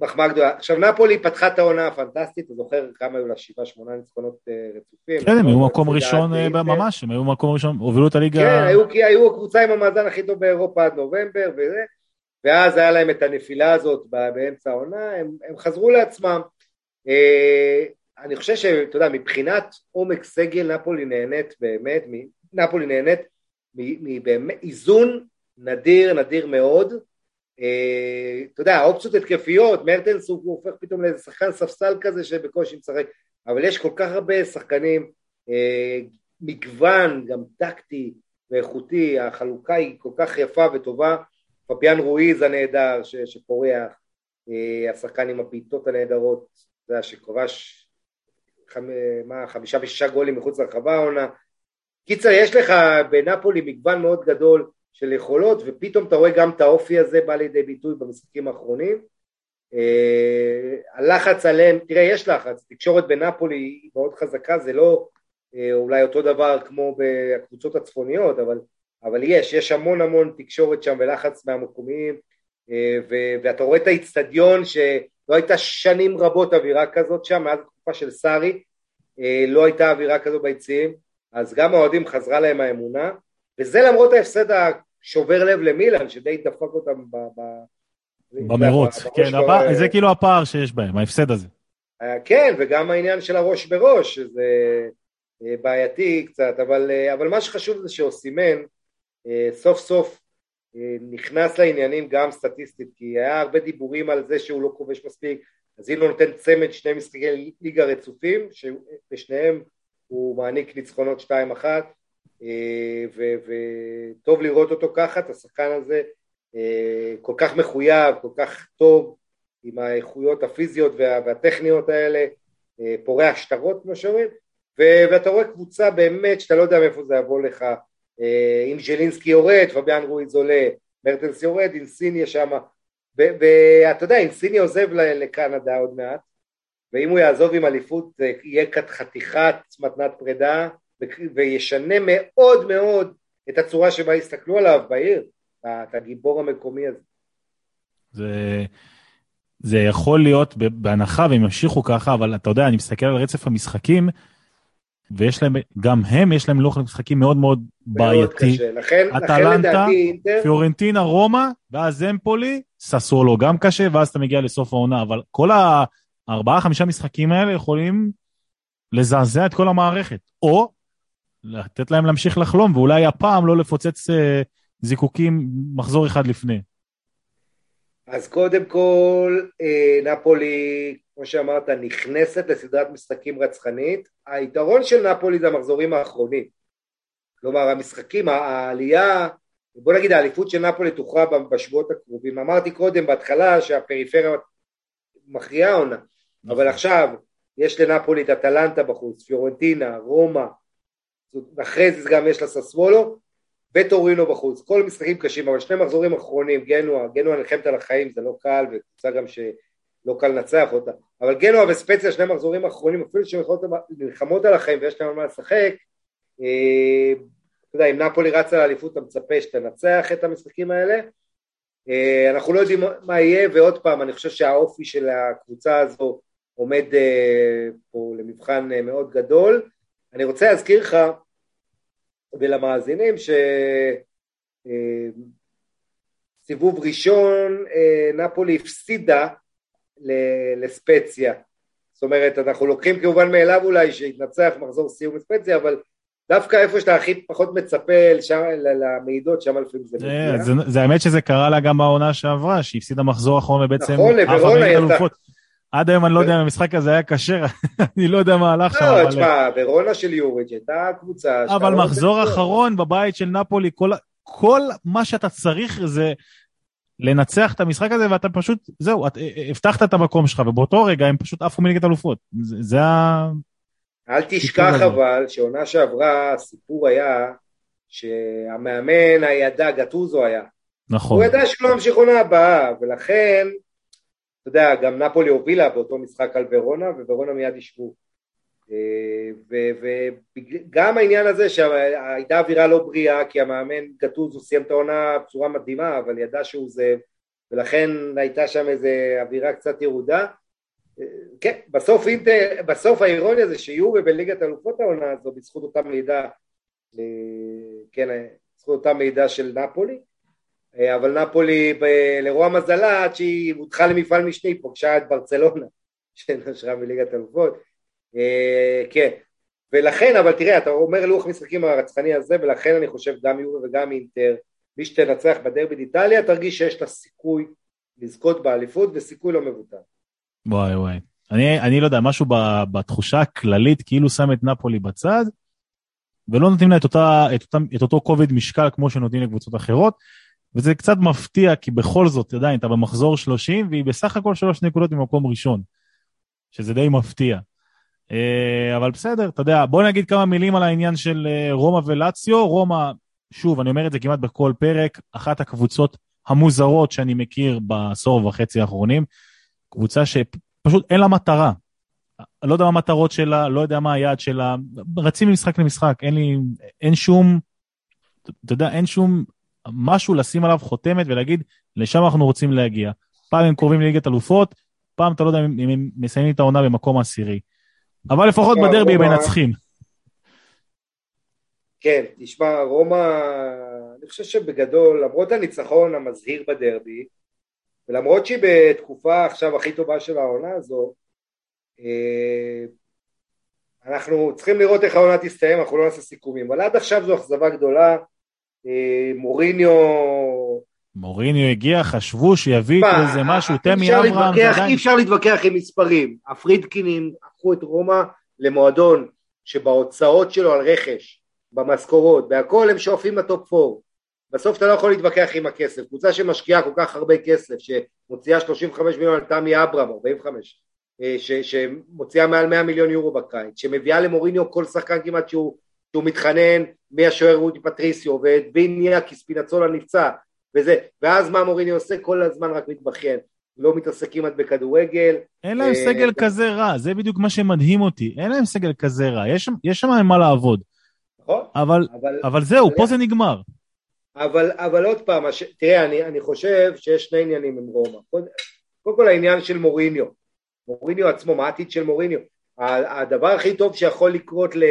[0.00, 0.50] מחמאה גדולה.
[0.50, 4.68] עכשיו נפולי פתחה את העונה הפנטסטית, אתה זוכר כמה היו לה שבעה שמונה ניצחונות אה,
[4.76, 5.20] רצופים.
[5.20, 8.40] כן, הם היו מקום ראשון אה, ממש, הם היו מקום ראשון, הובילו את הליגה.
[8.40, 11.84] כן, היו, כי היו הקבוצה עם המאזן הכי טוב באירופה עד נובמבר וזה,
[12.44, 16.40] ואז היה להם את הנפילה הזאת באמצע העונה, הם, הם חזרו לעצמם.
[17.08, 17.84] אה,
[18.18, 22.04] אני חושב שאתה יודע, מבחינת עומק סגל נפולי נהנית באמת,
[22.52, 23.20] נפולי נהנית
[23.74, 25.24] מבאמת איזון
[25.58, 26.94] נדיר, נדיר מאוד,
[27.56, 33.06] אתה יודע, האופציות התקפיות, מרטנס הוא הופך פתאום לאיזה שחקן ספסל כזה שבקושי משחק,
[33.46, 35.10] אבל יש כל כך הרבה שחקנים,
[35.48, 36.00] אה,
[36.40, 38.14] מגוון, גם טקטי
[38.50, 41.16] ואיכותי, החלוקה היא כל כך יפה וטובה,
[41.66, 43.92] פפיאן רואיז הנהדר שפורח,
[44.48, 46.46] אה, השחקן עם הבעיטות הנהדרות,
[46.84, 47.82] אתה יודע, שכובש
[49.46, 51.28] חמישה ושישה גולים מחוץ לרחבה העונה.
[52.06, 52.72] קיצר, יש לך
[53.10, 57.62] בנפולי מגוון מאוד גדול של יכולות, ופתאום אתה רואה גם את האופי הזה בא לידי
[57.62, 59.02] ביטוי במשחקים האחרונים.
[59.74, 65.08] אה, הלחץ עליהם, תראה יש לחץ, תקשורת בנפולי היא מאוד חזקה, זה לא
[65.54, 68.60] אה, אולי אותו דבר כמו בקבוצות הצפוניות, אבל,
[69.04, 72.16] אבל יש, יש המון המון תקשורת שם ולחץ מהמקומיים,
[72.70, 72.98] אה,
[73.42, 78.62] ואתה רואה את האיצטדיון שלא הייתה שנים רבות אווירה כזאת שם, מאז התקופה של סארי,
[79.48, 80.94] לא הייתה אווירה כזאת ביציעים,
[81.32, 83.10] אז גם האוהדים חזרה להם האמונה,
[83.60, 84.50] וזה למרות ההפסד
[85.06, 87.16] שובר לב למילאן, שדי דפק אותם ב...
[87.16, 87.40] ב...
[88.32, 91.46] במרוץ, כן, הבא, זה כאילו הפער שיש בהם, ההפסד הזה.
[92.02, 94.42] אה, כן, וגם העניין של הראש בראש, שזה
[95.42, 98.62] אה, בעייתי קצת, אבל, אה, אבל מה שחשוב זה שאוסימן
[99.52, 100.20] סוף סוף
[101.10, 105.40] נכנס לעניינים גם סטטיסטית, כי היה הרבה דיבורים על זה שהוא לא כובש מספיק,
[105.78, 109.62] אז אם הוא נותן צמד שני משחקי ליגה רצופים, שבשניהם
[110.06, 111.80] הוא מעניק ניצחונות 2-1, אה,
[113.46, 116.02] וטוב לראות אותו ככה, את השחקן הזה
[116.56, 119.16] אה, כל כך מחויב, כל כך טוב,
[119.62, 122.26] עם האיכויות הפיזיות והטכניות האלה,
[122.80, 124.28] אה, פורע שטרות כמו שאומרים,
[124.78, 127.64] ואתה רואה קבוצה באמת שאתה לא יודע מאיפה זה יבוא לך,
[128.72, 130.68] אם ז'לינסקי יורד, פביאן רואיז עולה,
[131.04, 132.50] מרטנס יורד, אינסיניה שם,
[133.16, 136.20] ואתה יודע, אינסיניה עוזב לקנדה עוד מעט,
[136.92, 138.10] ואם הוא יעזוב עם אליפות
[138.44, 140.68] יהיה חתיכת מתנת פרידה,
[141.34, 143.12] וישנה מאוד מאוד
[143.48, 145.22] את הצורה שבה יסתכלו עליו בעיר,
[145.60, 146.98] את הגיבור המקומי הזה.
[148.10, 148.64] זה,
[149.58, 154.08] זה יכול להיות בהנחה והם ימשיכו ככה, אבל אתה יודע, אני מסתכל על רצף המשחקים,
[155.10, 158.58] ויש להם, גם הם, יש להם לוח משחקים מאוד מאוד בעייתי.
[158.74, 159.86] לכן, אטלנטה,
[160.42, 165.50] פיורנטינה, רומא, ואז אמפולי, ססולו גם קשה, ואז אתה מגיע לסוף העונה, אבל כל
[166.28, 168.10] הארבעה, חמישה משחקים האלה יכולים
[168.92, 170.72] לזעזע את כל המערכת, או
[171.46, 174.42] לתת להם להמשיך לחלום, ואולי הפעם לא לפוצץ אה,
[174.80, 176.60] זיקוקים מחזור אחד לפני.
[178.06, 184.08] אז קודם כל, אה, נפולי, כמו שאמרת, נכנסת לסדרת משחקים רצחנית.
[184.26, 186.44] היתרון של נפולי זה המחזורים האחרונים.
[187.40, 189.28] כלומר, המשחקים, העלייה,
[189.74, 192.38] בוא נגיד האליפות של נפולי תוכרע בשבועות הקרובים.
[192.38, 194.30] אמרתי קודם בהתחלה שהפריפריה
[195.28, 195.96] מכריעה עונה,
[196.44, 196.58] נכון.
[196.58, 197.08] אבל עכשיו
[197.58, 200.44] יש לנפולי את אטלנטה בחוץ, פיורנטינה, רומא,
[201.56, 203.18] ואחרי זה גם יש לה ססוולו,
[203.74, 208.20] וטורינו בחוץ, כל משחקים קשים, אבל שני מחזורים אחרונים, גנוע, גנוע נלחמת על החיים, זה
[208.20, 213.24] לא קל, וקבוצה גם שלא קל לנצח אותה, אבל גנוע וספציה, שני מחזורים אחרונים, אפילו
[213.24, 213.42] שהן
[213.98, 215.74] נלחמות על החיים ויש להם מה לשחק,
[216.40, 217.12] אה,
[217.68, 221.00] אתה יודע, אם נפולי רצה לאליפות, אתה מצפה שתנצח את המשחקים האלה,
[221.88, 226.20] אה, אנחנו לא יודעים מה יהיה, ועוד פעם, אני חושב שהאופי של הקבוצה הזו
[226.54, 229.68] עומד אה, פה למבחן מאוד גדול.
[230.14, 230.96] אני רוצה להזכיר לך,
[232.40, 233.14] ולמאזינים
[236.44, 239.28] שסיבוב אה, ראשון אה, נפולי הפסידה
[240.56, 241.34] לספציה.
[241.92, 245.76] זאת אומרת, אנחנו לוקחים כמובן מאליו אולי שיתנצח מחזור סיום לספציה, אבל
[246.28, 250.38] דווקא איפה שאתה הכי פחות מצפה לשם, למעידות, שם לפעמים זה מגיע.
[250.42, 253.92] זה, זה האמת שזה קרה לה גם בעונה שעברה, שהיא הפסידה מחזור אחרון ובעצם...
[253.92, 254.96] נכון, לברונה היא הייתה...
[255.72, 257.44] עד היום אני לא יודע אם המשחק הזה היה כשר,
[257.96, 258.84] אני לא יודע מה הלך שם.
[258.84, 261.44] לא, תשמע, ורונה של יוריץ' הייתה קבוצה...
[261.48, 263.70] אבל לא מחזור אחרון בבית של נפולי,
[264.22, 266.12] כל מה שאתה צריך זה
[267.00, 269.06] לנצח את המשחק הזה, ואתה פשוט, זהו,
[269.50, 272.18] הבטחת את המקום שלך, ובאותו רגע הם פשוט עפו מליגת אלופות.
[272.40, 273.30] זה ה...
[274.08, 277.32] אל תשכח אבל שעונה שעברה, הסיפור היה
[277.88, 280.42] שהמאמן הידע, גטוזו היה.
[280.90, 281.16] נכון.
[281.16, 283.46] הוא ידע שלא ימשיך עונה הבאה, ולכן
[284.48, 287.94] אתה יודע, גם נפולי הובילה באותו משחק על ורונה, וורונה מיד ישבו.
[288.70, 289.30] אה,
[290.36, 295.98] וגם העניין הזה שהייתה אווירה לא בריאה, כי המאמן גטוזו סיים את העונה בצורה מדהימה,
[295.98, 296.96] אבל ידע שהוא זה,
[297.50, 298.88] ולכן הייתה שם איזו
[299.20, 300.26] אווירה קצת ירודה.
[301.00, 301.06] אה,
[301.40, 306.28] כן, בסוף, אינטר, בסוף האירוניה זה שיובה בליגת אלופות העונה הזו, בזכות אותה מידע,
[306.98, 307.04] אה,
[307.92, 308.26] כן,
[308.56, 310.00] בזכות אותה מידע של נפולי,
[310.94, 311.78] אבל נפולי
[312.22, 315.66] לרוע מזלה עד שהיא הודחה למפעל משני, פוגשה את ברצלונה
[316.14, 317.56] שנשרה מליגת אלופות,
[318.16, 319.10] אה, כן,
[319.72, 323.92] ולכן, אבל תראה, אתה אומר לוח משחקים הרצחני הזה, ולכן אני חושב גם יורו וגם
[323.92, 324.34] אינטר,
[324.78, 327.46] מי שתנצח בדרבי איטליה, תרגיש שיש לה סיכוי
[327.98, 329.76] לזכות באליפות, וסיכוי לא מבוטל.
[330.46, 331.00] וואי וואי.
[331.32, 332.26] אני, אני לא יודע, משהו
[332.72, 335.24] בתחושה הכללית, כאילו שם את נפולי בצד,
[336.28, 339.94] ולא נותנים לה את, אותה, את, אותה, את אותו כובד משקל כמו שנותנים לקבוצות אחרות.
[340.54, 344.92] וזה קצת מפתיע, כי בכל זאת, עדיין, אתה במחזור 30, והיא בסך הכל שלוש נקודות
[344.92, 345.62] ממקום ראשון,
[346.50, 347.38] שזה די מפתיע.
[348.12, 352.48] אה, אבל בסדר, אתה יודע, בוא נגיד כמה מילים על העניין של אה, רומא ולציו.
[352.48, 352.92] רומא,
[353.32, 358.60] שוב, אני אומר את זה כמעט בכל פרק, אחת הקבוצות המוזרות שאני מכיר בעשור וחצי
[358.60, 359.04] האחרונים.
[359.70, 361.52] קבוצה שפשוט אין לה מטרה.
[362.44, 364.56] לא יודע מה המטרות שלה, לא יודע מה היעד שלה,
[364.96, 366.36] רצים ממשחק למשחק, אין לי,
[366.80, 367.40] אין שום,
[368.44, 369.24] אתה יודע, אין שום
[369.72, 371.42] משהו לשים עליו חותמת ולהגיד,
[371.76, 372.90] לשם אנחנו רוצים להגיע.
[373.30, 374.54] פעם הם קרובים לליגת אלופות,
[374.94, 377.40] פעם אתה לא יודע אם הם מסיימים את העונה במקום העשירי.
[378.10, 379.50] אבל לפחות בדרבי הם מנצחים.
[381.80, 383.18] כן, תשמע, רומא,
[383.98, 387.06] אני חושב שבגדול, למרות הניצחון המזהיר בדרבי,
[387.88, 390.94] ולמרות שהיא בתקופה עכשיו הכי טובה של העונה הזו,
[391.80, 392.64] אה,
[393.86, 397.50] אנחנו צריכים לראות איך העונה תסתיים, אנחנו לא נעשה סיכומים, אבל עד עכשיו זו אכזבה
[397.50, 397.96] גדולה,
[399.16, 399.70] מוריניו...
[400.96, 404.34] מוריניו הגיע, חשבו שיביא איזה משהו, תמי אברהם,
[404.66, 406.16] אי אפשר להתווכח עם מספרים.
[406.28, 408.02] הפרידקינים הפכו את רומא
[408.38, 409.08] למועדון
[409.44, 413.74] שבהוצאות שלו על רכש, במשכורות, בהכל הם שואפים לטופ 4.
[414.32, 415.82] בסוף אתה לא יכול להתווכח עם הכסף.
[415.88, 420.60] קבוצה שמשקיעה כל כך הרבה כסף, שמוציאה 35 מיליון על תמי אברהם, 45,
[421.02, 425.56] אה, ש, שמוציאה מעל 100 מיליון יורו בקיץ, שמביאה למוריניו כל שחקן כמעט שהוא
[425.96, 430.10] שהוא מתחנן מהשוער רודי פטריסיו ואת ביניה כי ספינצולה נפצע
[430.56, 431.98] וזה, ואז מה מוריני עושה?
[431.98, 433.18] כל הזמן רק מתבכיין,
[433.58, 435.16] לא מתעסק כמעט בכדורגל.
[435.44, 439.08] אין להם אה, סגל כזה רע, זה בדיוק מה שמדהים אותי, אין להם סגל כזה
[439.08, 440.60] רע, יש, שם מה לעבוד.
[441.20, 441.44] נכון.
[441.54, 442.70] אבל, אבל, אבל זהו.
[442.76, 443.40] פה זה נגמר.
[444.16, 445.42] אבל, אבל עוד פעם, הש...
[445.58, 447.98] תראה, אני, אני חושב שיש שני עניינים עם רומא.
[448.82, 450.04] קודם כל העניין של מוריניו.
[450.68, 452.18] מוריניו עצמו, מה העתיד של מוריניו?
[452.58, 454.56] הדבר הכי טוב שיכול לקרות.
[454.56, 454.64] ל...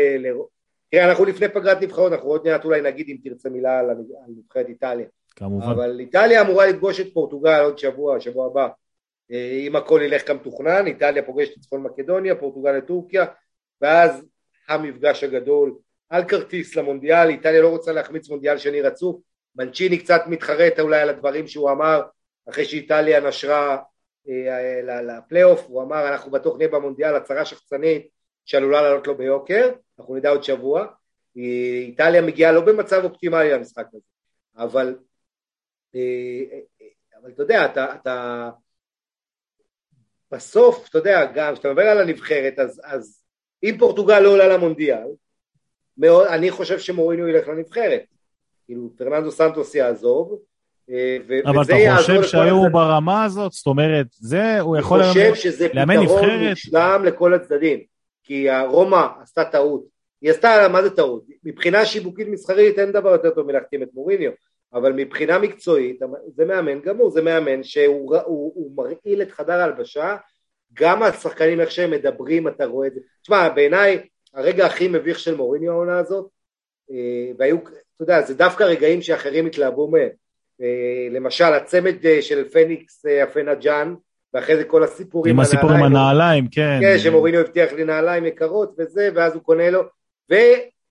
[0.96, 3.90] תראה, אנחנו לפני פגרת נבחרות, אנחנו עוד מעט אולי נגיד אם תרצה מילה על
[4.28, 5.06] נבחרת איטליה.
[5.36, 5.66] כמובן.
[5.66, 8.68] אבל איטליה אמורה לפגוש את פורטוגל עוד שבוע, שבוע הבא.
[9.32, 13.26] אה, אם הכל ילך כמתוכנן, איטליה פוגשת את צפון מקדוניה, פורטוגל את טורקיה,
[13.82, 14.26] ואז
[14.68, 15.76] המפגש הגדול
[16.10, 19.22] על כרטיס למונדיאל, איטליה לא רוצה להחמיץ מונדיאל שני רצוף,
[19.56, 22.02] מנצ'יני קצת מתחרט אולי על הדברים שהוא אמר
[22.50, 23.78] אחרי שאיטליה נשרה
[24.30, 28.15] אה, לפלייאוף, הוא אמר אנחנו בטוח נהיה במונדיאל, הצהרה שחצנית
[28.46, 30.86] שעלולה לעלות לו ביוקר, אנחנו נדע עוד שבוע,
[31.36, 34.04] איטליה מגיעה לא במצב אופטימלי למשחק הזה,
[34.58, 34.96] אבל,
[35.96, 36.60] אה,
[37.22, 38.50] אבל אתה יודע, אתה, אתה
[40.32, 43.22] בסוף, אתה יודע, גם כשאתה מדבר על הנבחרת, אז, אז
[43.64, 45.08] אם פורטוגל לא עולה למונדיאל,
[45.98, 48.04] מאוד, אני חושב שמוריניו ילך לנבחרת.
[48.66, 50.40] כאילו, פרננדו סנטוס יעזוב,
[50.90, 53.52] אה, אבל אתה חושב שהיו ברמה הזאת?
[53.52, 55.26] זאת אומרת, זה, הוא יכול לאמן נבחרת?
[55.26, 57.84] אני חושב שזה פתרון מושלם לכל הצדדים,
[58.26, 59.86] כי רומא עשתה טעות.
[60.22, 61.24] היא עשתה, מה זה טעות?
[61.44, 64.32] מבחינה שיווקית מסחרית אין דבר יותר טוב מלהחתים את מוריניו,
[64.74, 66.00] אבל מבחינה מקצועית
[66.36, 70.16] זה מאמן גמור, זה מאמן שהוא הוא, הוא מרעיל את חדר ההלבשה,
[70.74, 73.00] גם השחקנים איך שהם מדברים אתה רואה את זה.
[73.22, 76.30] תשמע, בעיניי הרגע הכי מביך של מוריניו העונה הזאת,
[76.92, 80.10] אה, והיו, אתה יודע, זה דווקא רגעים שאחרים התלהבו מהם.
[80.62, 83.96] אה, למשל הצמד אה, של פניקס הפנג'אן,
[84.36, 86.80] ואחרי זה כל הסיפורים עם הסיפור עם הנעליים, כן.
[86.82, 89.84] כן, שמוריניו הבטיח לי נעליים יקרות וזה, ואז הוא קונה לו,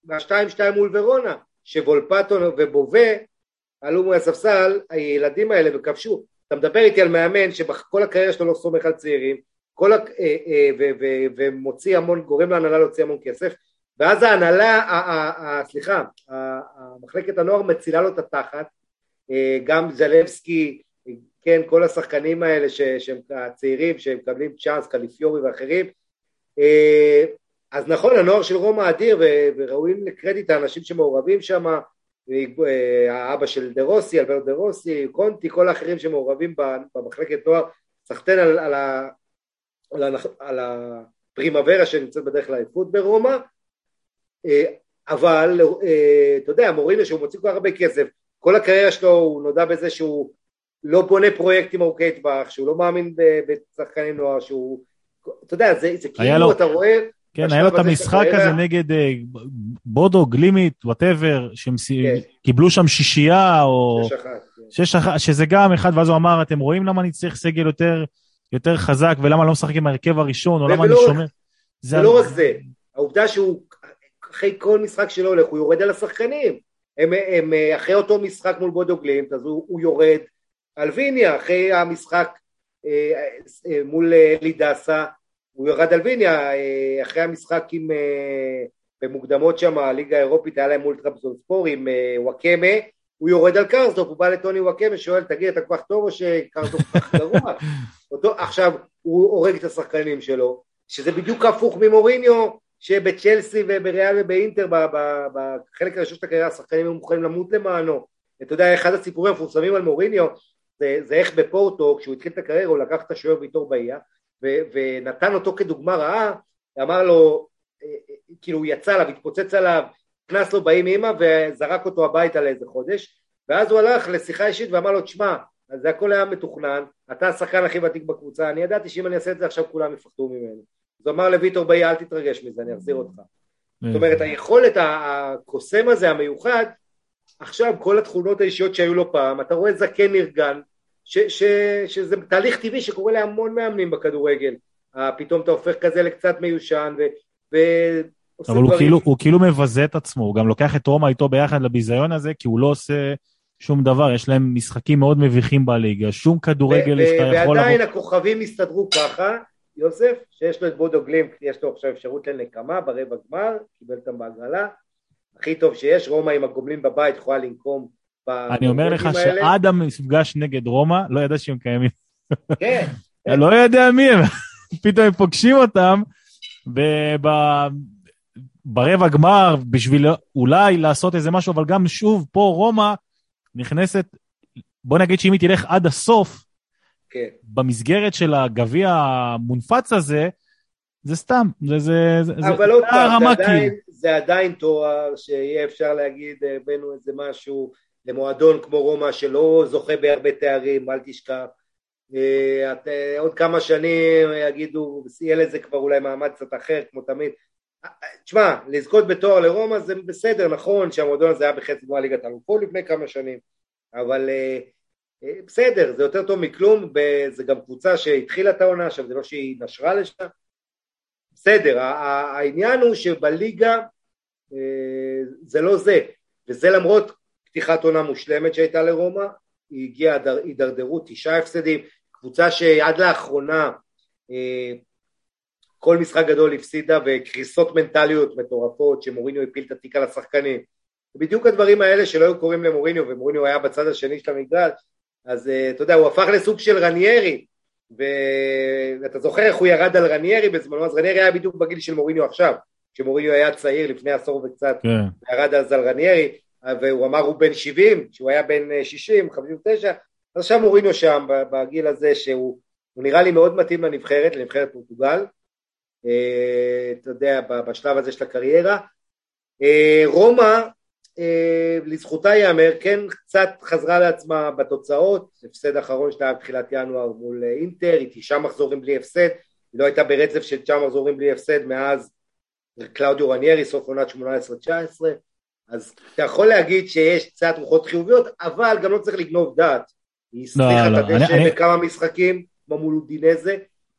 [0.08, 1.34] והשתיים שתיים מול ורונה,
[1.64, 3.08] שוולפטו ובובה
[3.80, 6.24] עלו מהספסל, הילדים האלה וכבשו.
[6.48, 9.36] אתה מדבר איתי על מאמן שבכל הקריירה שלו לא סומך על צעירים,
[9.74, 9.96] כל ה...
[9.96, 10.70] אה, אה,
[11.36, 13.54] ומוציא המון, גורם להנהלה להוציא המון כסף,
[13.98, 16.04] ואז ההנהלה, סליחה,
[17.02, 18.66] מחלקת הנוער מצילה לו את התחת,
[19.30, 20.82] אה, גם זלבסקי,
[21.44, 25.86] כן, כל השחקנים האלה ש, שהם הצעירים, שהם מקבלים צ'אנס, קלאפיורי ואחרים,
[27.72, 29.18] אז נכון, הנוער של רומא אדיר,
[29.56, 31.64] וראויים לקרדיט האנשים שמעורבים שם,
[33.10, 36.54] האבא של דה רוסי, אלברטו דה רוסי, קונטי, כל האחרים שמעורבים
[36.94, 37.64] במחלקת נוער,
[38.04, 38.74] סחטיין על, על,
[39.92, 43.36] על, על הפרימוורה שנמצאת בדרך לאליפות ברומא,
[44.46, 44.64] אה,
[45.08, 48.06] אבל אה, אתה יודע, מוריניו שהוא מוציא כל כך הרבה כסף,
[48.38, 50.30] כל הקריירה שלו הוא נודע בזה שהוא
[50.84, 53.14] לא בונה פרויקטים ארוכי טווח, שהוא לא מאמין
[53.48, 54.80] בשחקנים נוער, שהוא,
[55.46, 56.98] אתה יודע, זה, זה כאילו לו, אתה רואה...
[57.34, 58.94] כן, היה לו את המשחק הזה נגד אה,
[59.86, 62.20] בודו, גלימט, whatever, שהם כן.
[62.42, 64.08] קיבלו שם שישייה, או...
[64.72, 65.12] שש אחת.
[65.12, 65.18] כן.
[65.18, 68.04] שזה גם אחד, ואז הוא אמר, אתם רואים למה אני צריך סגל יותר
[68.52, 71.24] יותר חזק, ולמה לא משחק עם ההרכב הראשון, או למה אני שומר.
[71.80, 72.52] זה לא רק זה,
[72.94, 73.62] העובדה שהוא
[74.32, 76.58] אחרי כל משחק שלו הולך, הוא יורד על השחקנים.
[76.98, 80.18] הם, הם אחרי אותו משחק מול בודו גלימט, אז הוא, הוא יורד
[80.76, 82.38] על ויניה, אחרי המשחק
[82.86, 83.12] אה,
[83.66, 85.04] אה, מול אה, לידסה,
[85.52, 87.88] הוא יורד על ויניה, אה, אחרי המשחק עם,
[89.02, 92.66] במוקדמות שם, הליגה האירופית, היה להם מול טרפזונספור עם וואקמה,
[93.18, 96.10] הוא יורד על קרסדורפ, הוא בא לטוני וואקמה, שואל, תגיד, אתה כל כך טוב או
[96.10, 97.40] שקרסדורפ כל כך גרוע?
[98.12, 98.72] אותו, עכשיו,
[99.02, 106.26] הוא הורג את השחקנים שלו, שזה בדיוק הפוך ממוריניו, שבצ'לסי ובריאל ובאינטר, בחלק הראשון של
[106.26, 108.06] הקריירה, השחקנים היו מוכנים למות למענו.
[108.42, 110.26] אתה יודע, אחד הסיפורים המפורסמים על מוריניו,
[110.78, 113.98] זה, זה איך בפורטו, כשהוא התחיל את הקריירה, הוא לקח את השוער ויטור באייה,
[114.42, 116.34] ונתן אותו כדוגמה רעה,
[116.82, 117.48] אמר לו,
[117.82, 119.84] אה, אה, כאילו הוא יצא עליו, התפוצץ עליו,
[120.30, 124.92] נכנס לו באי מאמא וזרק אותו הביתה לאיזה חודש, ואז הוא הלך לשיחה אישית ואמר
[124.92, 125.36] לו, תשמע,
[125.74, 129.38] זה הכל היה מתוכנן, אתה השחקן הכי ותיק בקבוצה, אני ידעתי שאם אני אעשה את
[129.38, 130.62] זה עכשיו כולם יפחדו ממני.
[131.00, 133.22] אז הוא אמר לויטור באי, אל תתרגש מזה, אני אחזיר אותך.
[133.82, 136.66] זאת אומרת, היכולת, הקוסם הזה, המיוחד,
[137.38, 140.60] עכשיו כל התכונות האישיות שהיו לו פעם, אתה רואה זקן נרגן,
[141.04, 141.42] ש, ש,
[141.86, 144.54] שזה תהליך טבעי שקורה להמון מאמנים בכדורגל.
[145.18, 147.02] פתאום אתה הופך כזה לקצת מיושן, ו,
[147.54, 147.58] ו,
[148.48, 151.62] אבל הוא כאילו, הוא כאילו מבזה את עצמו, הוא גם לוקח את רומא איתו ביחד
[151.62, 153.14] לביזיון הזה, כי הוא לא עושה
[153.58, 157.58] שום דבר, יש להם משחקים מאוד מביכים בליגה, שום כדורגל שאתה יכול...
[157.58, 157.90] ועדיין לבוא...
[157.90, 159.36] הכוכבים הסתדרו ככה,
[159.76, 164.18] יוסף, שיש לו את בודו גלימפ, יש לו עכשיו אפשרות לנקמה ברבע גמר, קיבל אותם
[164.18, 164.66] בהגרלה,
[165.38, 167.88] הכי טוב שיש, רומא עם הגומלין בבית יכולה לנקום
[168.28, 171.90] אני אומר לך שעד המפגש נגד רומא, לא ידע שהם קיימים.
[172.58, 172.86] כן.
[173.26, 174.20] לא יודע מי הם,
[174.82, 176.02] פתאום הם פוגשים אותם,
[178.64, 180.06] ברבע גמר בשביל
[180.36, 182.94] אולי לעשות איזה משהו, אבל גם שוב, פה רומא
[183.54, 184.06] נכנסת,
[184.84, 186.44] בוא נגיד שאם היא תלך עד הסוף,
[187.10, 187.28] כן.
[187.42, 190.28] במסגרת של הגביע המונפץ הזה,
[191.04, 195.94] זה סתם, זה, זה, זה, אבל עוד פעם, זה, עדיין, זה עדיין תואר שיהיה אפשר
[195.94, 197.72] להגיד, הבאנו איזה משהו
[198.06, 201.44] למועדון כמו רומא שלא זוכה בהרבה תארים, אל תשכח,
[202.14, 207.02] אה, את, אה, עוד כמה שנים יגידו, יהיה לזה כבר אולי מעמד קצת אחר, כמו
[207.02, 207.32] תמיד.
[208.24, 212.84] תשמע, לזכות בתואר לרומא זה בסדר, נכון שהמועדון הזה היה בחצי גמר ליגת אלופות לפני
[212.84, 213.38] כמה שנים,
[213.94, 214.30] אבל
[215.46, 216.92] בסדר, זה יותר טוב מכלום,
[217.30, 220.26] זה גם קבוצה שהתחילה את העונה, עכשיו זה לא שהיא נשרה לשם,
[221.44, 223.80] בסדר, העניין הוא שבליגה
[225.46, 226.00] זה לא זה,
[226.48, 227.12] וזה למרות
[227.44, 229.24] פתיחת עונה מושלמת שהייתה לרומא,
[229.70, 231.80] היא הגיעה הידרדרות, תשעה הפסדים,
[232.10, 233.72] קבוצה שעד לאחרונה
[234.30, 234.72] אה,
[235.78, 240.60] כל משחק גדול הפסידה וקריסות מנטליות מטורפות שמוריניו הפיל את התיק על השחקנים.
[241.14, 244.72] בדיוק הדברים האלה שלא היו קורים למוריניו ומוריניו היה בצד השני של המגרש
[245.24, 247.46] אז אה, אתה יודע הוא הפך לסוג של רניירי
[247.90, 252.24] ואתה זוכר איך הוא ירד על רניירי בזמנו אז רניירי היה בדיוק בגיל של מוריניו
[252.24, 252.54] עכשיו
[252.94, 255.34] כשמוריניו היה צעיר לפני עשור וקצת כן.
[255.34, 256.38] ירד אז על רניירי
[256.80, 259.92] והוא אמר הוא בן 70, שהוא היה בן 60, אה, 59,
[260.34, 262.58] אז עכשיו מורינו שם בגיל הזה שהוא
[262.96, 265.26] נראה לי מאוד מתאים לנבחרת, לנבחרת פורטוגל,
[266.06, 268.78] אה, אתה יודע, בשלב הזה של הקריירה.
[271.18, 277.96] אה, לזכותה ייאמר, כן קצת חזרה לעצמה בתוצאות, הפסד אחרון שלה בתחילת ינואר מול אינטר,
[278.00, 279.28] היא תשעה מחזורים בלי הפסד,
[279.72, 282.10] היא לא הייתה ברצף של תשעה מחזורים בלי הפסד מאז
[282.92, 284.14] קלאודיו רניירי, סוף עונת 18-19,
[285.68, 289.92] אז אתה יכול להגיד שיש קצת רוחות חיוביות, אבל גם לא צריך לגנוב דעת.
[290.32, 291.86] היא הסליחה לא, את לא, הדשא בכמה אני...
[291.86, 293.56] משחקים, כמו מול אודינזה,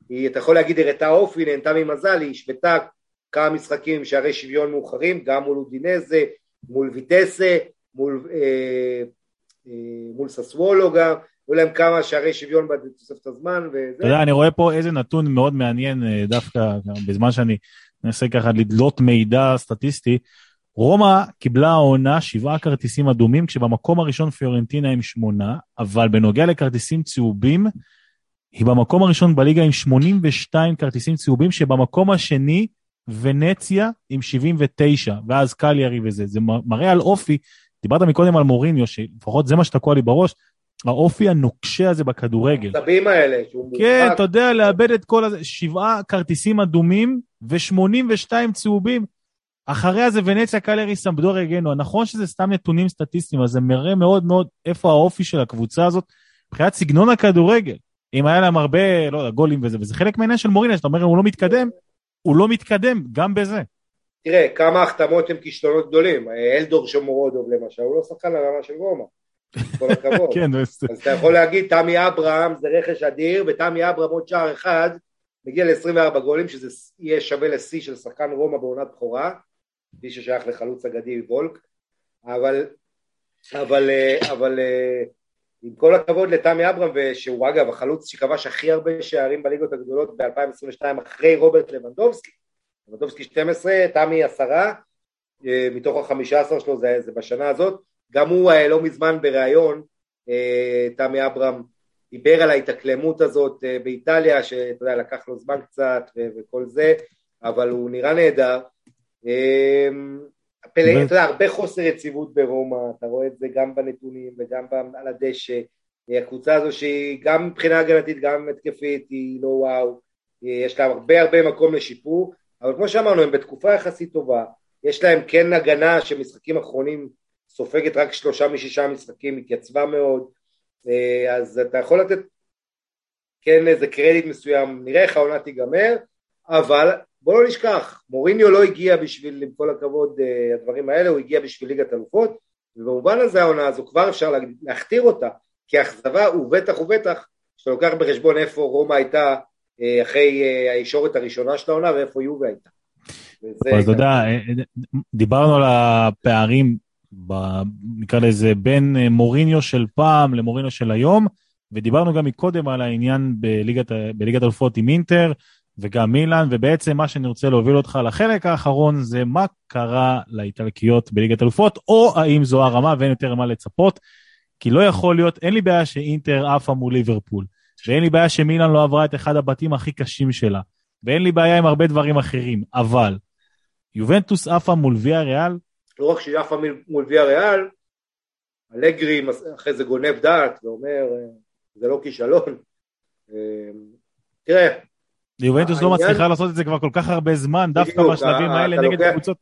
[0.09, 2.77] היא, אתה יכול להגיד, הראתה אופי, נהנתה ממזל, היא השוותה
[3.31, 6.23] כמה משחקים שערי שוויון מאוחרים, גם מול אודינזה,
[6.69, 7.57] מול ויטסה,
[7.95, 9.03] מול, אה,
[9.67, 9.73] אה,
[10.15, 11.15] מול ססוולו גם,
[11.47, 13.91] היו להם כמה שערי שוויון בתוספת הזמן וזה.
[13.97, 17.57] אתה יודע, אני רואה פה איזה נתון מאוד מעניין, אה, דווקא בזמן שאני
[18.03, 20.17] מנסה ככה לדלות מידע סטטיסטי,
[20.75, 27.65] רומא קיבלה העונה שבעה כרטיסים אדומים, כשבמקום הראשון פיורנטינה עם שמונה, אבל בנוגע לכרטיסים צהובים,
[28.51, 32.67] היא במקום הראשון בליגה עם 82 כרטיסים צהובים, שבמקום השני
[33.07, 36.25] ונציה עם 79, ואז קליארי וזה.
[36.25, 37.37] זה מראה על אופי,
[37.83, 40.35] דיברת מקודם על מוריניו, שלפחות זה מה שתקוע לי בראש,
[40.85, 42.69] האופי הנוקשה הזה בכדורגל.
[42.69, 43.37] הצבים האלה.
[43.77, 49.05] כן, אתה יודע, לאבד את כל הזה, שבעה כרטיסים אדומים ו-82 צהובים.
[49.65, 51.75] אחריה זה ונציה קלרי סמבדור הגנו.
[51.75, 56.03] נכון שזה סתם נתונים סטטיסטיים, אבל זה מראה מאוד מאוד איפה האופי של הקבוצה הזאת,
[56.51, 57.75] מבחינת סגנון הכדורגל.
[58.13, 61.03] אם היה להם הרבה, לא יודע, גולים וזה, וזה חלק מהעניין של מורינה, שאתה אומר,
[61.03, 61.69] הוא לא מתקדם,
[62.25, 63.61] הוא לא מתקדם גם בזה.
[64.23, 66.29] תראה, כמה החתמות הם כישלונות גדולים.
[66.29, 69.03] אלדור שמורודוב למשל, הוא לא שחקן לרמה של רומא.
[69.79, 70.29] כל הכבוד.
[70.35, 74.89] כן, אז אתה יכול להגיד, תמי אברהם זה רכש אדיר, ותמי אברהם עוד שער אחד,
[75.45, 76.67] מגיע ל-24 גולים, שזה
[76.99, 79.31] יהיה שווה לשיא של שחקן רומא בעונת בכורה.
[80.03, 81.59] מי ששייך לחלוץ אגדי וולק,
[82.25, 82.65] אבל,
[83.53, 83.89] אבל,
[84.31, 84.59] אבל
[85.63, 91.01] עם כל הכבוד לתמי אברהם, שהוא אגב החלוץ שכבש הכי הרבה שערים בליגות הגדולות ב-2022
[91.03, 92.31] אחרי רוברט לבנדובסקי,
[92.87, 94.43] לבנדובסקי 12, תמי 10,
[95.71, 97.81] מתוך ה-15 שלו זה, זה בשנה הזאת,
[98.11, 99.83] גם הוא אה, לא מזמן בריאיון,
[100.29, 101.63] אה, תמי אברהם
[102.11, 106.93] דיבר על ההתאקלמות הזאת אה, באיטליה, שאתה יודע, לקח לו זמן קצת וכל זה,
[107.43, 108.61] אבל הוא נראה נהדר,
[110.65, 114.65] אמ, פלא, אתה יודע, הרבה חוסר יציבות ברומא, אתה רואה את זה גם בנתונים וגם
[114.95, 115.61] על הדשא.
[116.09, 120.01] הקבוצה הזו שהיא גם מבחינה הגנתית, גם התקפית, היא לא וואו,
[120.41, 124.45] יש לה הרבה הרבה מקום לשיפור, אבל כמו שאמרנו, הם בתקופה יחסית טובה,
[124.83, 127.09] יש להם כן הגנה שמשחקים אחרונים
[127.49, 130.27] סופגת רק שלושה משישה משחקים, התייצבה מאוד,
[130.87, 132.19] אה, אז אתה יכול לתת
[133.41, 135.95] כן איזה קרדיט מסוים, נראה איך העונה תיגמר,
[136.49, 136.91] אבל
[137.25, 141.39] בוא לא נשכח, מוריניו לא הגיע בשביל, עם כל הכבוד, אה, הדברים האלה, הוא הגיע
[141.39, 142.37] בשביל ליגת אלופות,
[142.75, 145.29] ובמובן הזה העונה הזו כבר אפשר להכתיר אותה
[145.67, 149.35] כאכזבה, ובטח ובטח שאתה לוקח בחשבון איפה רומא הייתה
[149.81, 152.69] אה, אחרי אה, הישורת הראשונה של העונה ואיפה יובה הייתה.
[153.75, 154.23] אז אתה יודע,
[155.13, 156.77] דיברנו על הפערים,
[157.99, 161.27] נקרא לזה, בין מוריניו של פעם למוריניו של היום,
[161.71, 163.35] ודיברנו גם מקודם על העניין
[164.15, 165.31] בליגת אלופות עם אינטר,
[165.77, 171.41] וגם מילאן, ובעצם מה שאני רוצה להוביל אותך לחלק האחרון זה מה קרה לאיטלקיות בליגת
[171.41, 173.99] אלופות, או האם זו הרמה ואין יותר מה לצפות,
[174.59, 177.45] כי לא יכול להיות, אין לי בעיה שאינטר עפה מול ליברפול,
[177.87, 180.61] ואין לי בעיה שמילאן לא עברה את אחד הבתים הכי קשים שלה,
[181.03, 183.17] ואין לי בעיה עם הרבה דברים אחרים, אבל
[183.95, 185.57] יובנטוס עפה מול ויה ריאל?
[185.99, 186.57] לא רק שהיא עפה
[186.87, 187.59] מול ויה ריאל,
[188.75, 191.03] אלגרי אחרי זה גונב דעת ואומר,
[191.75, 192.57] זה לא כישלון.
[193.33, 193.69] אה,
[194.43, 194.79] תראה,
[195.41, 199.11] יובנטוס לא מצליחה לעשות את זה כבר כל כך הרבה זמן, דווקא בשלבים האלה נגד
[199.11, 199.37] קבוצות.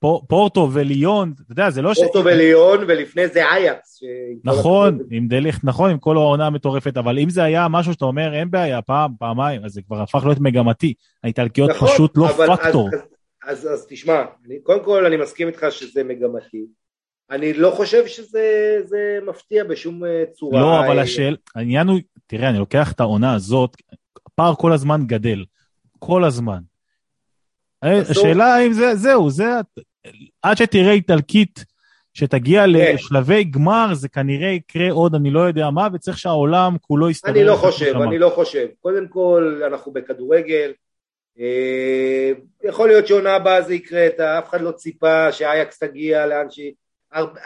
[0.00, 1.98] פור- פורטו וליון, אתה יודע, זה לא ש...
[1.98, 4.00] פורטו וליון, ולפני זה אייקס.
[4.44, 8.34] נכון, עם דליכט, נכון, עם כל העונה המטורפת, אבל אם זה היה משהו שאתה אומר,
[8.34, 10.94] אין בעיה, פעם, פעמיים, אז זה כבר הפך להיות מגמתי.
[11.24, 12.90] האיטלקיות נכון, פשוט לא פקטור.
[13.46, 14.22] אז, תשמע,
[14.62, 16.64] קודם כל אני מסכים איתך שזה מגמתי.
[17.30, 20.60] אני לא חושב שזה זה מפתיע בשום אה, צורה.
[20.60, 23.76] לא, אבל אה, השאל, העניין הוא, תראה, אני לוקח את העונה הזאת,
[24.40, 25.44] הפער כל הזמן גדל.
[25.98, 26.58] כל הזמן.
[27.82, 29.44] אז השאלה האם זה, זהו, זה,
[30.42, 31.64] עד שתראה איטלקית
[32.14, 32.70] שתגיע כן.
[32.70, 37.30] לשלבי גמר, זה כנראה יקרה עוד, אני לא יודע מה, וצריך שהעולם כולו יסתדר.
[37.30, 37.94] אני לא חושב.
[38.08, 38.66] אני לא חושב.
[38.80, 40.72] קודם כל, אנחנו בכדורגל.
[41.40, 42.32] אה,
[42.64, 44.06] יכול להיות שעונה הבאה זה יקרה,
[44.38, 46.72] אף אחד לא ציפה שאייקס תגיע לאן שהיא...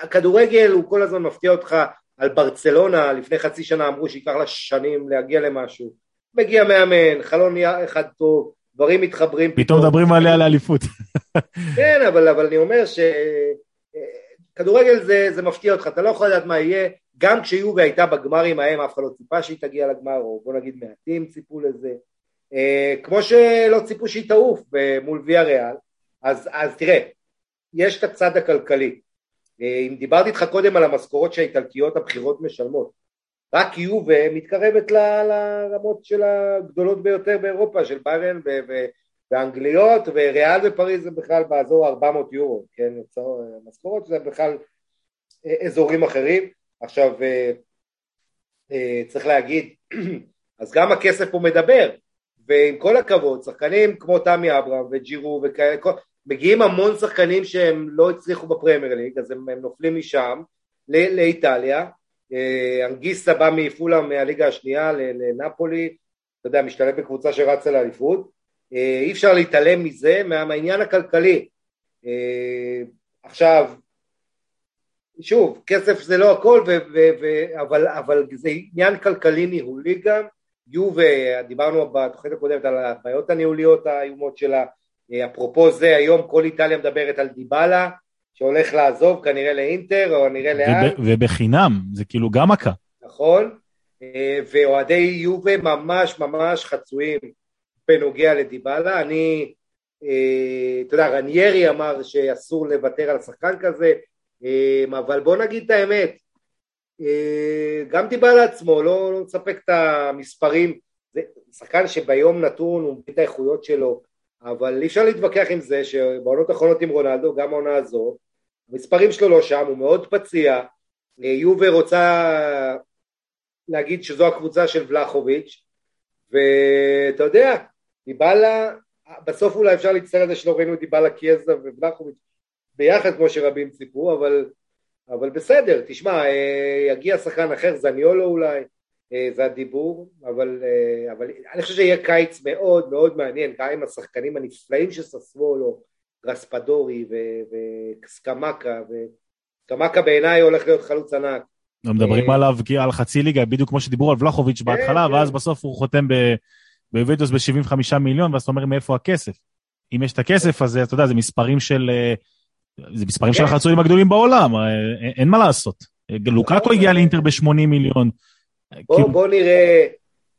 [0.03, 1.77] הכדורגל הוא כל הזמן מפתיע אותך
[2.19, 6.04] על ברצלונה, לפני חצי שנה אמרו שייקח לה שנים להגיע למשהו.
[6.35, 10.81] מגיע מאמן, חלון נהיה אחד טוב, דברים מתחברים פתאום מדברים עליה לאליפות.
[11.77, 12.85] כן, אבל, אבל אני אומר
[14.55, 18.61] שכדורגל זה, זה מפתיע אותך, אתה לא יכול לדעת מה יהיה, גם כשיובי הייתה בגמרים
[18.61, 21.93] ההם, אף אחד לא ציפה שהיא תגיע לגמר, או בוא נגיד מעטים ציפו לזה,
[22.53, 25.75] אה, כמו שלא ציפו שהיא תעוף ב- מול ויה ריאל,
[26.23, 27.01] אז, אז תראה,
[27.75, 29.01] יש את הצד הכלכלי,
[29.63, 32.91] אה, אם דיברתי איתך קודם על המשכורות שהאיטלקיות הבכירות משלמות,
[33.55, 38.87] רק יובה מתקרבת לרמות של הגדולות ביותר באירופה, של ביירן ו- ו-
[39.31, 42.93] ואנגליות, וריאל ופריז זה בכלל באזור 400 יורו, כן,
[43.65, 44.59] משכורות זה בכלל
[45.47, 46.49] אה, אזורים אחרים.
[46.81, 47.53] עכשיו, אה,
[48.73, 49.75] אה, צריך להגיד,
[50.61, 51.91] אז גם הכסף פה מדבר,
[52.49, 55.77] ועם כל הכבוד, שחקנים כמו תמי אברהם וג'ירו וכאלה,
[56.27, 60.43] מגיעים המון שחקנים שהם לא הצליחו בפרמייר ליג, אז הם, הם נופלים משם
[60.89, 61.87] ל- לאיטליה,
[62.87, 65.97] אנגיסטה בא מעפולה מהליגה השנייה לנפולי,
[66.41, 68.31] אתה יודע, משתלב בקבוצה שרצה לאליפות,
[68.73, 71.49] אה, אי אפשר להתעלם מזה, מה- מהעניין הכלכלי.
[72.07, 72.83] אה,
[73.23, 73.71] עכשיו,
[75.21, 80.25] שוב, כסף זה לא הכל, ו- ו- ו- אבל, אבל זה עניין כלכלי ניהולי גם.
[80.69, 84.65] יובה, דיברנו בתוכנית הקודמת על הבעיות הניהוליות האיומות שלה.
[85.13, 87.91] אה, אפרופו זה, היום כל איטליה מדברת על דיבלה,
[88.35, 90.85] שהולך לעזוב כנראה לאינטר, או נראה לאן.
[90.87, 92.71] וב- ובחינם, זה כאילו גם מכה.
[93.05, 93.59] נכון?
[94.03, 97.19] אה, ואוהדי יובה ממש ממש חצויים
[97.89, 99.01] בנוגע לדיבלה.
[99.01, 99.53] אני,
[100.05, 103.93] אה, אתה יודע, רניירי אמר שאסור לוותר על שחקן כזה,
[104.45, 106.17] אה, אבל בוא נגיד את האמת,
[107.91, 110.79] גם דיבלה עצמו לא, לא מספק את המספרים,
[111.15, 111.21] זה
[111.53, 114.03] שחקן שביום נתון הוא מביא את האיכויות שלו,
[114.45, 118.17] אבל אי אפשר להתווכח עם זה שבעונות האחרונות עם רונלדו, גם העונה הזו,
[118.73, 120.63] המספרים שלו לא שם, הוא מאוד פציע,
[121.25, 122.77] אה, יובה רוצה
[123.69, 125.65] להגיד שזו הקבוצה של ולחוביץ',
[126.31, 127.65] ואתה יודע,
[128.07, 128.75] דיבלה,
[129.27, 132.17] בסוף אולי אפשר להצטער על זה שלא ראינו דיבלה קיאזה ובלחוביץ'
[132.75, 134.51] ביחד כמו שרבים ציפו, אבל,
[135.09, 138.65] אבל בסדר, תשמע, אה, יגיע שחקן אחר, זניולו אולי,
[139.37, 144.37] זה הדיבור, אבל, אה, אבל אני חושב שיהיה קיץ מאוד מאוד מעניין, גם עם השחקנים
[144.37, 145.81] הנפלאים שססוולו,
[146.27, 147.05] רספדורי
[148.05, 151.43] וסקמקה, וסקמקה בעיניי הולך להיות חלוץ ענק.
[151.87, 155.13] מדברים אה, עליו על חצי ליגה, בדיוק כמו שדיברו על ולחוביץ' בהתחלה, כן.
[155.13, 156.07] ואז בסוף הוא חותם
[156.93, 159.39] ביובנטוס ב-75 מיליון, ואז אתה אומר מאיפה הכסף.
[159.93, 161.91] אם יש את הכסף הזה, אתה יודע, זה מספרים של...
[161.93, 162.15] אה,
[162.95, 163.45] זה מספרים של כן.
[163.45, 164.61] החצויים הגדולים בעולם, אה,
[165.17, 165.85] אין- מה לעשות.
[166.11, 168.11] אה, לוקאקו הגיע לאינטר ב-80 מיליון.
[168.87, 169.87] בוא, כאילו, בוא נראה,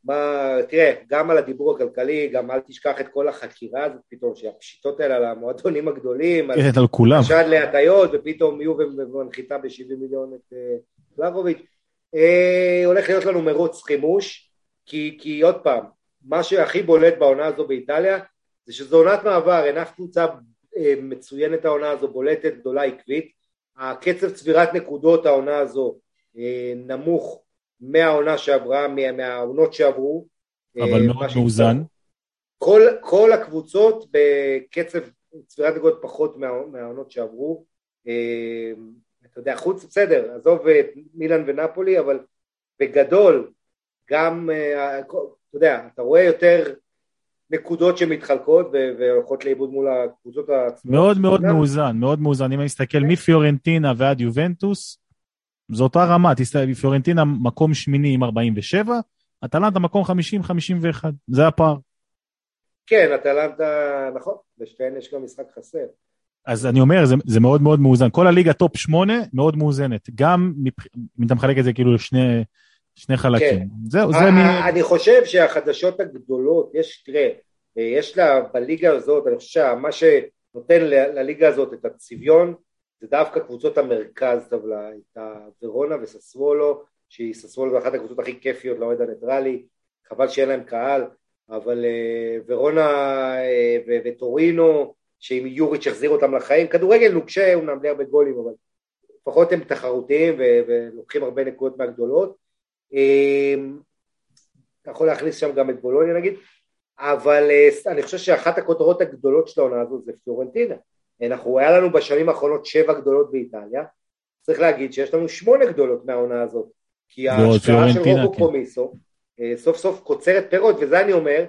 [0.04, 5.00] מה, תראה, גם על הדיבור הכלכלי, גם אל תשכח את כל החקירה הזאת פתאום, שהפשיטות
[5.00, 7.20] האלה על המועדונים הגדולים, על כן, על כולם.
[7.22, 8.74] חשד להטיות, ופתאום יהיו
[9.12, 10.76] מנחיתה ב-70 מיליון את אה,
[11.16, 11.62] פלארוביץ'.
[12.14, 14.50] אה, הולך להיות לנו מרוץ חימוש,
[14.86, 15.84] כי, כי עוד פעם,
[16.24, 18.18] מה שהכי בולט בעונה הזו באיטליה,
[18.64, 20.26] זה שזו עונת מעבר, אין אף קבוצה
[20.76, 23.32] אה, מצוינת העונה הזו, בולטת, גדולה, עקבית.
[23.76, 25.96] הקצב צבירת נקודות העונה הזו
[26.38, 27.42] אה, נמוך
[27.80, 30.26] מהעונה שעברה, מה- מהעונות שעברו.
[30.76, 31.26] אבל אה, מאוד.
[31.36, 31.82] מאוזן.
[32.58, 34.98] כל, כל הקבוצות בקצב
[35.46, 37.64] צבירת נקודות פחות מה, מהעונות שעברו.
[38.08, 38.72] אה,
[39.32, 42.18] אתה יודע, חוץ, בסדר, עזוב את מילאן ונפולי, אבל
[42.80, 43.50] בגדול,
[44.10, 45.16] גם, אה, אתה
[45.54, 46.74] יודע, אתה רואה יותר
[47.50, 48.66] נקודות שמתחלקות
[48.98, 50.92] והולכות לאיבוד מול הקבוצות עצמם.
[50.92, 52.44] מאוד מאוד מאוזן, מאוד מאוזן.
[52.52, 54.98] אם אני מסתכל מפיורנטינה ועד יובנטוס,
[55.72, 58.94] זו אותה רמה, תסתכל, פיורנטינה מקום שמיני עם 47,
[59.44, 60.08] אטלנטה מקום 50-51,
[61.26, 61.76] זה הפער.
[62.86, 63.64] כן, אטלנטה,
[64.14, 65.78] נכון, לשתיהן יש גם משחק חסר.
[66.46, 68.10] אז אני אומר, זה, זה מאוד מאוד מאוזן.
[68.10, 70.08] כל הליגה top 8 מאוד מאוזנת.
[70.14, 70.54] גם
[71.20, 72.44] אם אתה מחלק את זה כאילו לשני
[72.94, 73.58] שני חלקים.
[73.58, 73.66] כן.
[73.88, 74.36] זהו, זה ה- מ...
[74.36, 77.28] ה- אני חושב שהחדשות הגדולות, יש, תראה,
[77.76, 80.04] יש לה בליגה הזאת, אני חושב שמה ש...
[80.54, 80.80] נותן
[81.14, 82.54] לליגה הזאת את הצביון,
[83.00, 85.18] זה דווקא קבוצות המרכז טבלה, את
[85.62, 89.66] הוורונה וססוולו, שהיא ססוולו זה אחת הקבוצות הכי כיפיות לאוהד הניטרלי,
[90.08, 91.04] חבל שאין להם קהל,
[91.48, 92.88] אבל uh, ורונה
[93.86, 98.52] uh, וטורינו, שעם יוריץ' החזיר אותם לחיים, כדורגל נוקשה, אומנם די הרבה גולים, אבל
[99.20, 102.36] לפחות הם תחרותיים ולוקחים הרבה נקודות מהגדולות.
[102.92, 103.78] אמ,
[104.82, 106.34] אתה יכול להכניס שם גם את בולוניה נגיד,
[106.98, 110.74] אבל אה, אני חושב שאחת הכותרות הגדולות של העונה הזו זה פיורנטינה.
[111.22, 113.84] אנחנו, היה לנו בשנים האחרונות שבע גדולות באיטליה,
[114.42, 116.66] צריך להגיד שיש לנו שמונה גדולות מהעונה הזאת,
[117.08, 118.38] כי ההשקעה של רובו כן.
[118.38, 118.94] קומיסו
[119.40, 121.44] אה, סוף סוף קוצרת פירות, וזה אני אומר,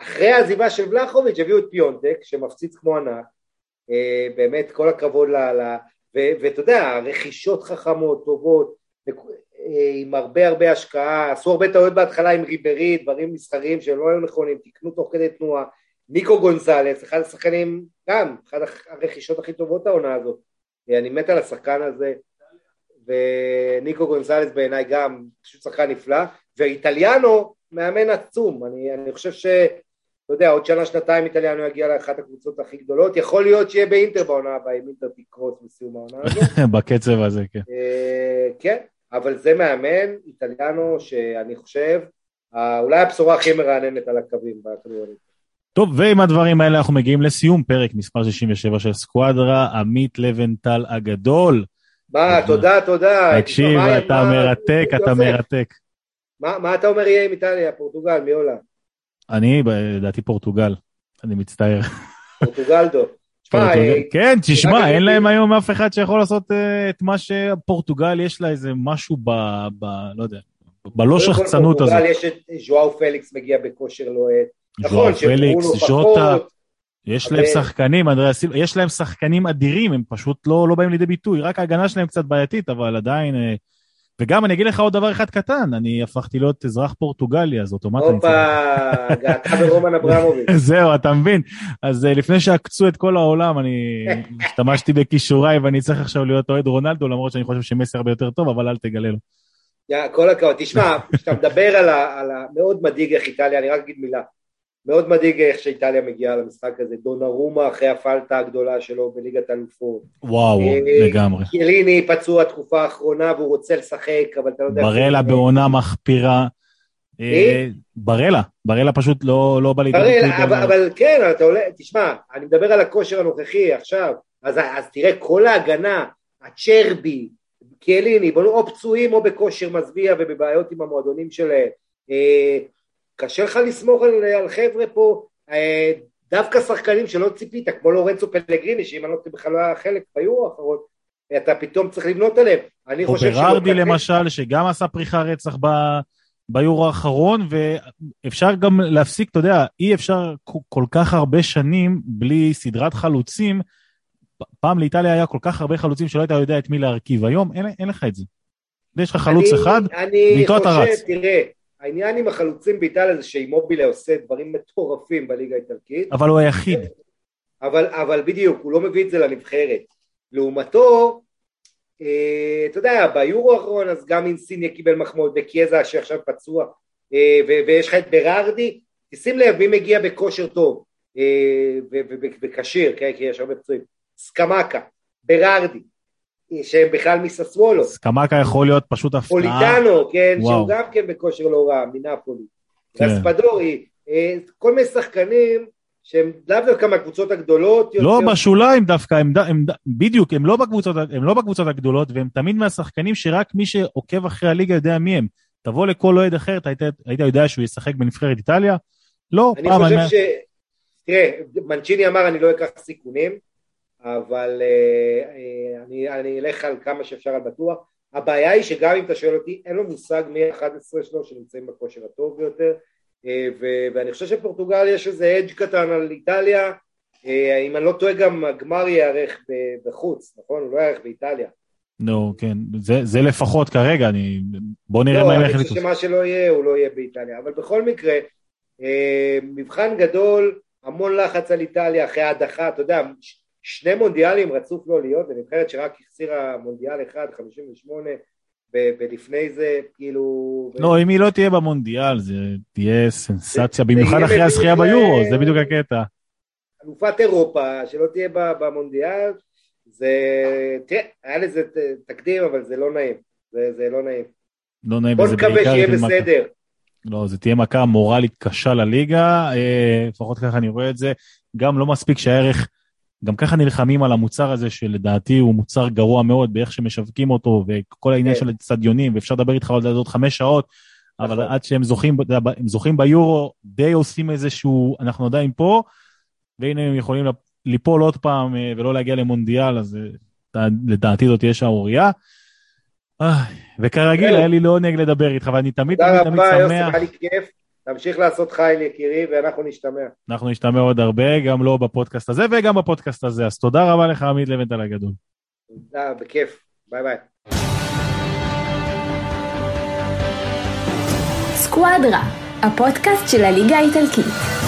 [0.00, 3.24] אחרי העזיבה של ולחוביץ' הביאו את פיונטק, שמפציץ כמו ענק,
[3.90, 5.36] אה, באמת כל הכבוד ל...
[5.36, 5.76] ל
[6.14, 8.74] ואתה יודע, רכישות חכמות, טובות,
[9.08, 9.12] אה,
[9.94, 14.20] עם הרבה הרבה השקעה, עשו הרבה טעויות בהתחלה עם ריברי, דברים מסחריים שהם לא היו
[14.20, 15.64] נכונים, תקנו תוך כדי תנועה,
[16.08, 18.58] ניקו גונזלס, אחד השחקנים, גם, אחד
[18.90, 20.38] הרכישות הכי טובות העונה הזאת,
[20.90, 22.14] אה, אני מת על השחקן הזה,
[23.06, 26.24] וניקו גונזלס בעיניי גם, פשוט שחקן נפלא,
[26.58, 29.46] ואיטליאנו מאמן עצום, אני, אני חושב ש...
[30.26, 34.24] אתה יודע, עוד שנה, שנתיים איטליאנו יגיע לאחת הקבוצות הכי גדולות, יכול להיות שיהיה באינטר
[34.24, 36.42] בעונה הבאה, אם אינטר תקרוס בסיום העונה הזאת.
[36.72, 37.60] בקצב הזה, כן.
[37.70, 38.76] אה, כן,
[39.12, 42.00] אבל זה מאמן, איטליאנו, שאני חושב,
[42.54, 45.12] אולי הבשורה הכי מרעננת על הקווים בכדורגל.
[45.74, 51.64] טוב, ועם הדברים האלה אנחנו מגיעים לסיום פרק מספר 67 של סקואדרה, עמית לבנטל הגדול.
[52.12, 53.40] מה, תודה, תודה.
[53.40, 55.74] תקשיב, אתה מרתק, אתה מרתק.
[56.40, 58.56] מה אתה אומר יהיה עם איטליה, פורטוגל, מי עולה?
[59.30, 59.62] אני,
[59.96, 60.74] לדעתי פורטוגל,
[61.24, 61.80] אני מצטער.
[62.44, 63.06] פורטוגלדו.
[63.54, 68.40] אה, כן, תשמע, אין להם היום אף אחד שיכול לעשות אה, את מה שפורטוגל יש
[68.40, 69.30] לה איזה משהו ב...
[70.14, 70.38] לא יודע,
[70.94, 71.92] בלא שחצנות הזאת.
[71.92, 72.34] פורטוגל יש את
[72.66, 74.63] ז'ואאו פליקס מגיע בכושר לוהט.
[74.80, 76.36] נכון, פליקס, ז'וטה,
[77.06, 78.06] יש להם שחקנים,
[78.54, 82.24] יש להם שחקנים אדירים, הם פשוט לא, לא באים לידי ביטוי, רק ההגנה שלהם קצת
[82.24, 83.54] בעייתית, אבל עדיין אה,
[84.20, 88.10] וגם אני אגיד לך עוד דבר אחד קטן, אני הפכתי להיות אזרח פורטוגלי, אז אוטומטית...
[88.10, 90.50] הופה, גאתה ברומן אברמוביץ'.
[90.68, 91.42] זהו, אתה מבין?
[91.82, 94.06] אז אה, לפני שעקצו את כל העולם, אני
[94.44, 98.48] השתמשתי בכישוריי ואני צריך עכשיו להיות אוהד רונלדו, למרות שאני חושב שמסי הרבה יותר טוב,
[98.48, 99.18] אבל אל תגלה לו.
[100.12, 100.56] כל הכבוד.
[100.58, 102.46] תשמע, כשאתה מדבר על ה...
[102.54, 104.20] מאוד מדאיג איך איטליה, אני רק אגיד מילה.
[104.86, 110.02] מאוד מדאיג איך שאיטליה מגיעה למשחק הזה, דונרומה אחרי הפלטה הגדולה שלו בליגת אלופות.
[110.22, 111.44] וואו, אה, לגמרי.
[111.50, 114.82] קיליני פצוע תקופה האחרונה והוא רוצה לשחק, אבל אתה לא יודע...
[114.82, 116.46] ברלה בעונה מחפירה.
[117.20, 117.66] אה,
[117.96, 120.44] ברלה, ברלה פשוט לא, לא בא לידי ביטוי.
[120.44, 125.46] אבל כן, אתה עולה, תשמע, אני מדבר על הכושר הנוכחי עכשיו, אז, אז תראה, כל
[125.46, 126.04] ההגנה,
[126.42, 127.28] הצ'רבי,
[127.80, 131.68] קיאליני, או פצועים או בכושר מזוויע ובבעיות עם המועדונים שלהם.
[133.16, 135.92] קשה לך לסמוך על, על חבר'ה פה, אה,
[136.30, 140.46] דווקא שחקנים שלא ציפית, כמו לורנצו פלגריני, שאם אני לא בכלל לא היה חלק ביורו
[140.46, 140.78] האחרון,
[141.36, 142.58] אתה פתאום צריך לבנות עליהם.
[142.88, 143.36] אני חושב ש...
[143.36, 145.66] או ברארדי למשל, שגם עשה פריחה רצח ב...
[146.48, 147.48] ביורו האחרון,
[148.24, 150.34] ואפשר גם להפסיק, אתה יודע, אי אפשר
[150.68, 153.60] כל כך הרבה שנים בלי סדרת חלוצים.
[154.60, 157.66] פעם לאיטליה היה כל כך הרבה חלוצים שלא היית יודע את מי להרכיב, היום אין,
[157.78, 158.24] אין לך את זה.
[158.98, 160.88] יש לך חלוץ אני, אחד, ואיתו אתה רץ.
[160.88, 161.42] אני חושב, תראה,
[161.80, 166.12] העניין עם החלוצים באיטליה זה שאימובילה עושה דברים מטורפים בליגה האיטלקית.
[166.12, 166.80] אבל הוא היחיד.
[167.62, 169.82] אבל, אבל בדיוק, הוא לא מביא את זה לנבחרת.
[170.32, 171.22] לעומתו,
[172.02, 176.66] אה, אתה יודע, ביורו האחרון אז גם אינסיניה קיבל מחמוד וקיאזה שעכשיו פצוע,
[177.14, 178.80] אה, ויש לך את ברארדי,
[179.14, 180.84] תשים לב מי מגיע בכושר טוב
[181.18, 181.78] אה,
[182.42, 183.82] וכשיר, כן, כי יש הרבה פצועים,
[184.18, 184.80] סקמקה,
[185.24, 185.82] ברארדי,
[186.62, 187.84] שהם בכלל מססוולו.
[187.84, 189.28] סקמקה יכול להיות פשוט הפתעה.
[189.28, 190.58] פוליטנו, כן, וואו.
[190.58, 192.42] שהוא גם כן בכושר לא רע, מנפולי.
[192.94, 193.04] כן.
[193.04, 195.66] רספדורי, אה, כל מיני שחקנים
[196.02, 197.94] שהם לאו דווקא מהקבוצות הגדולות.
[197.94, 198.32] לא, יותר...
[198.32, 203.14] בשוליים דווקא, הם, הם, בדיוק, הם לא, בקבוצות, הם לא בקבוצות הגדולות, והם תמיד מהשחקנים
[203.14, 205.26] שרק מי שעוקב אחרי הליגה יודע מי הם.
[205.62, 208.76] תבוא לכל אוהד אחר, אתה היית, היית יודע שהוא ישחק בנבחרת איטליה?
[209.32, 209.82] לא, אני פעם...
[209.82, 210.20] אני חושב ש...
[211.06, 211.30] תראה,
[211.66, 213.32] מנצ'יני אמר אני לא אקח סיכונים,
[214.04, 217.78] אבל uh, אני, אני אלך על כמה שאפשר על בטוח.
[218.12, 222.00] הבעיה היא שגם אם אתה שואל אותי, אין לו מושג מי ה-11 שלו שנמצאים בכושר
[222.04, 223.28] הטוב ביותר, uh,
[223.60, 226.72] ו- ואני חושב שפורטוגל יש איזה אדג' קטן על איטליה,
[227.66, 229.44] אם אני לא טועה גם הגמר ייערך
[229.86, 230.62] בחוץ, נכון?
[230.62, 231.48] הוא לא ייערך באיטליה.
[232.00, 234.40] נו, no, כן, זה, זה לפחות כרגע, אני...
[234.88, 235.42] בוא נראה לא, מה ילך...
[235.42, 238.14] לא, אני חושב שמה שלא יהיה, הוא לא יהיה באיטליה, אבל בכל מקרה,
[239.42, 243.02] מבחן גדול, המון לחץ על איטליה אחרי ההדחה, אתה יודע,
[243.66, 248.10] שני מונדיאלים רצוף לא להיות, זה נבחרת שרק החסירה מונדיאל אחד, 58,
[248.72, 250.72] ולפני זה כאילו...
[250.78, 252.34] לא, אם היא לא תהיה במונדיאל, זה
[252.72, 256.02] תהיה סנסציה, במיוחד אחרי הזכייה ביורו, זה בדיוק הקטע.
[256.84, 258.28] אלופת אירופה, שלא תהיה
[258.60, 259.32] במונדיאל,
[259.86, 260.08] זה,
[260.86, 261.62] תראה, היה לזה
[262.06, 263.16] תקדים, אבל זה לא נעים,
[263.52, 264.24] זה, לא נעים.
[264.84, 266.44] לא נעים, בוא נקווה שיהיה בסדר.
[267.04, 271.12] לא, זה תהיה מכה מורלית קשה לליגה, אה, לפחות ככה אני רואה את זה.
[271.56, 272.68] גם לא מספיק שהערך,
[273.24, 278.12] גם ככה נלחמים על המוצר הזה, שלדעתי הוא מוצר גרוע מאוד באיך שמשווקים אותו, וכל
[278.12, 278.40] העניין כן.
[278.40, 280.68] של אצטדיונים, ואפשר לדבר איתך על עוד חמש שעות,
[281.20, 281.52] אבל נכון.
[281.52, 282.16] עד שהם זוכים,
[282.56, 285.82] הם זוכים ביורו, די עושים איזשהו, אנחנו עדיין פה,
[286.58, 287.26] והנה הם יכולים
[287.66, 289.98] ליפול עוד פעם אה, ולא להגיע למונדיאל, אז
[290.56, 292.10] אה, לדעתי זאת תהיה שערורייה.
[293.78, 296.50] וכרגיל, היה לי לעונג לדבר איתך, ואני תמיד תמיד תמיד שמח.
[296.50, 297.50] תודה רבה, יוסי, היה לי כיף.
[297.84, 300.00] תמשיך לעשות חייל יקירי, ואנחנו נשתמע.
[300.30, 303.46] אנחנו נשתמע עוד הרבה, גם לא בפודקאסט הזה וגם בפודקאסט הזה.
[303.46, 305.12] אז תודה רבה לך, עמית לבנטל הגדול.
[305.68, 306.60] תודה, בכיף.
[306.88, 307.16] ביי ביי.
[311.54, 312.22] סקואדרה,
[312.62, 314.63] הפודקאסט של הליגה האיטלקית.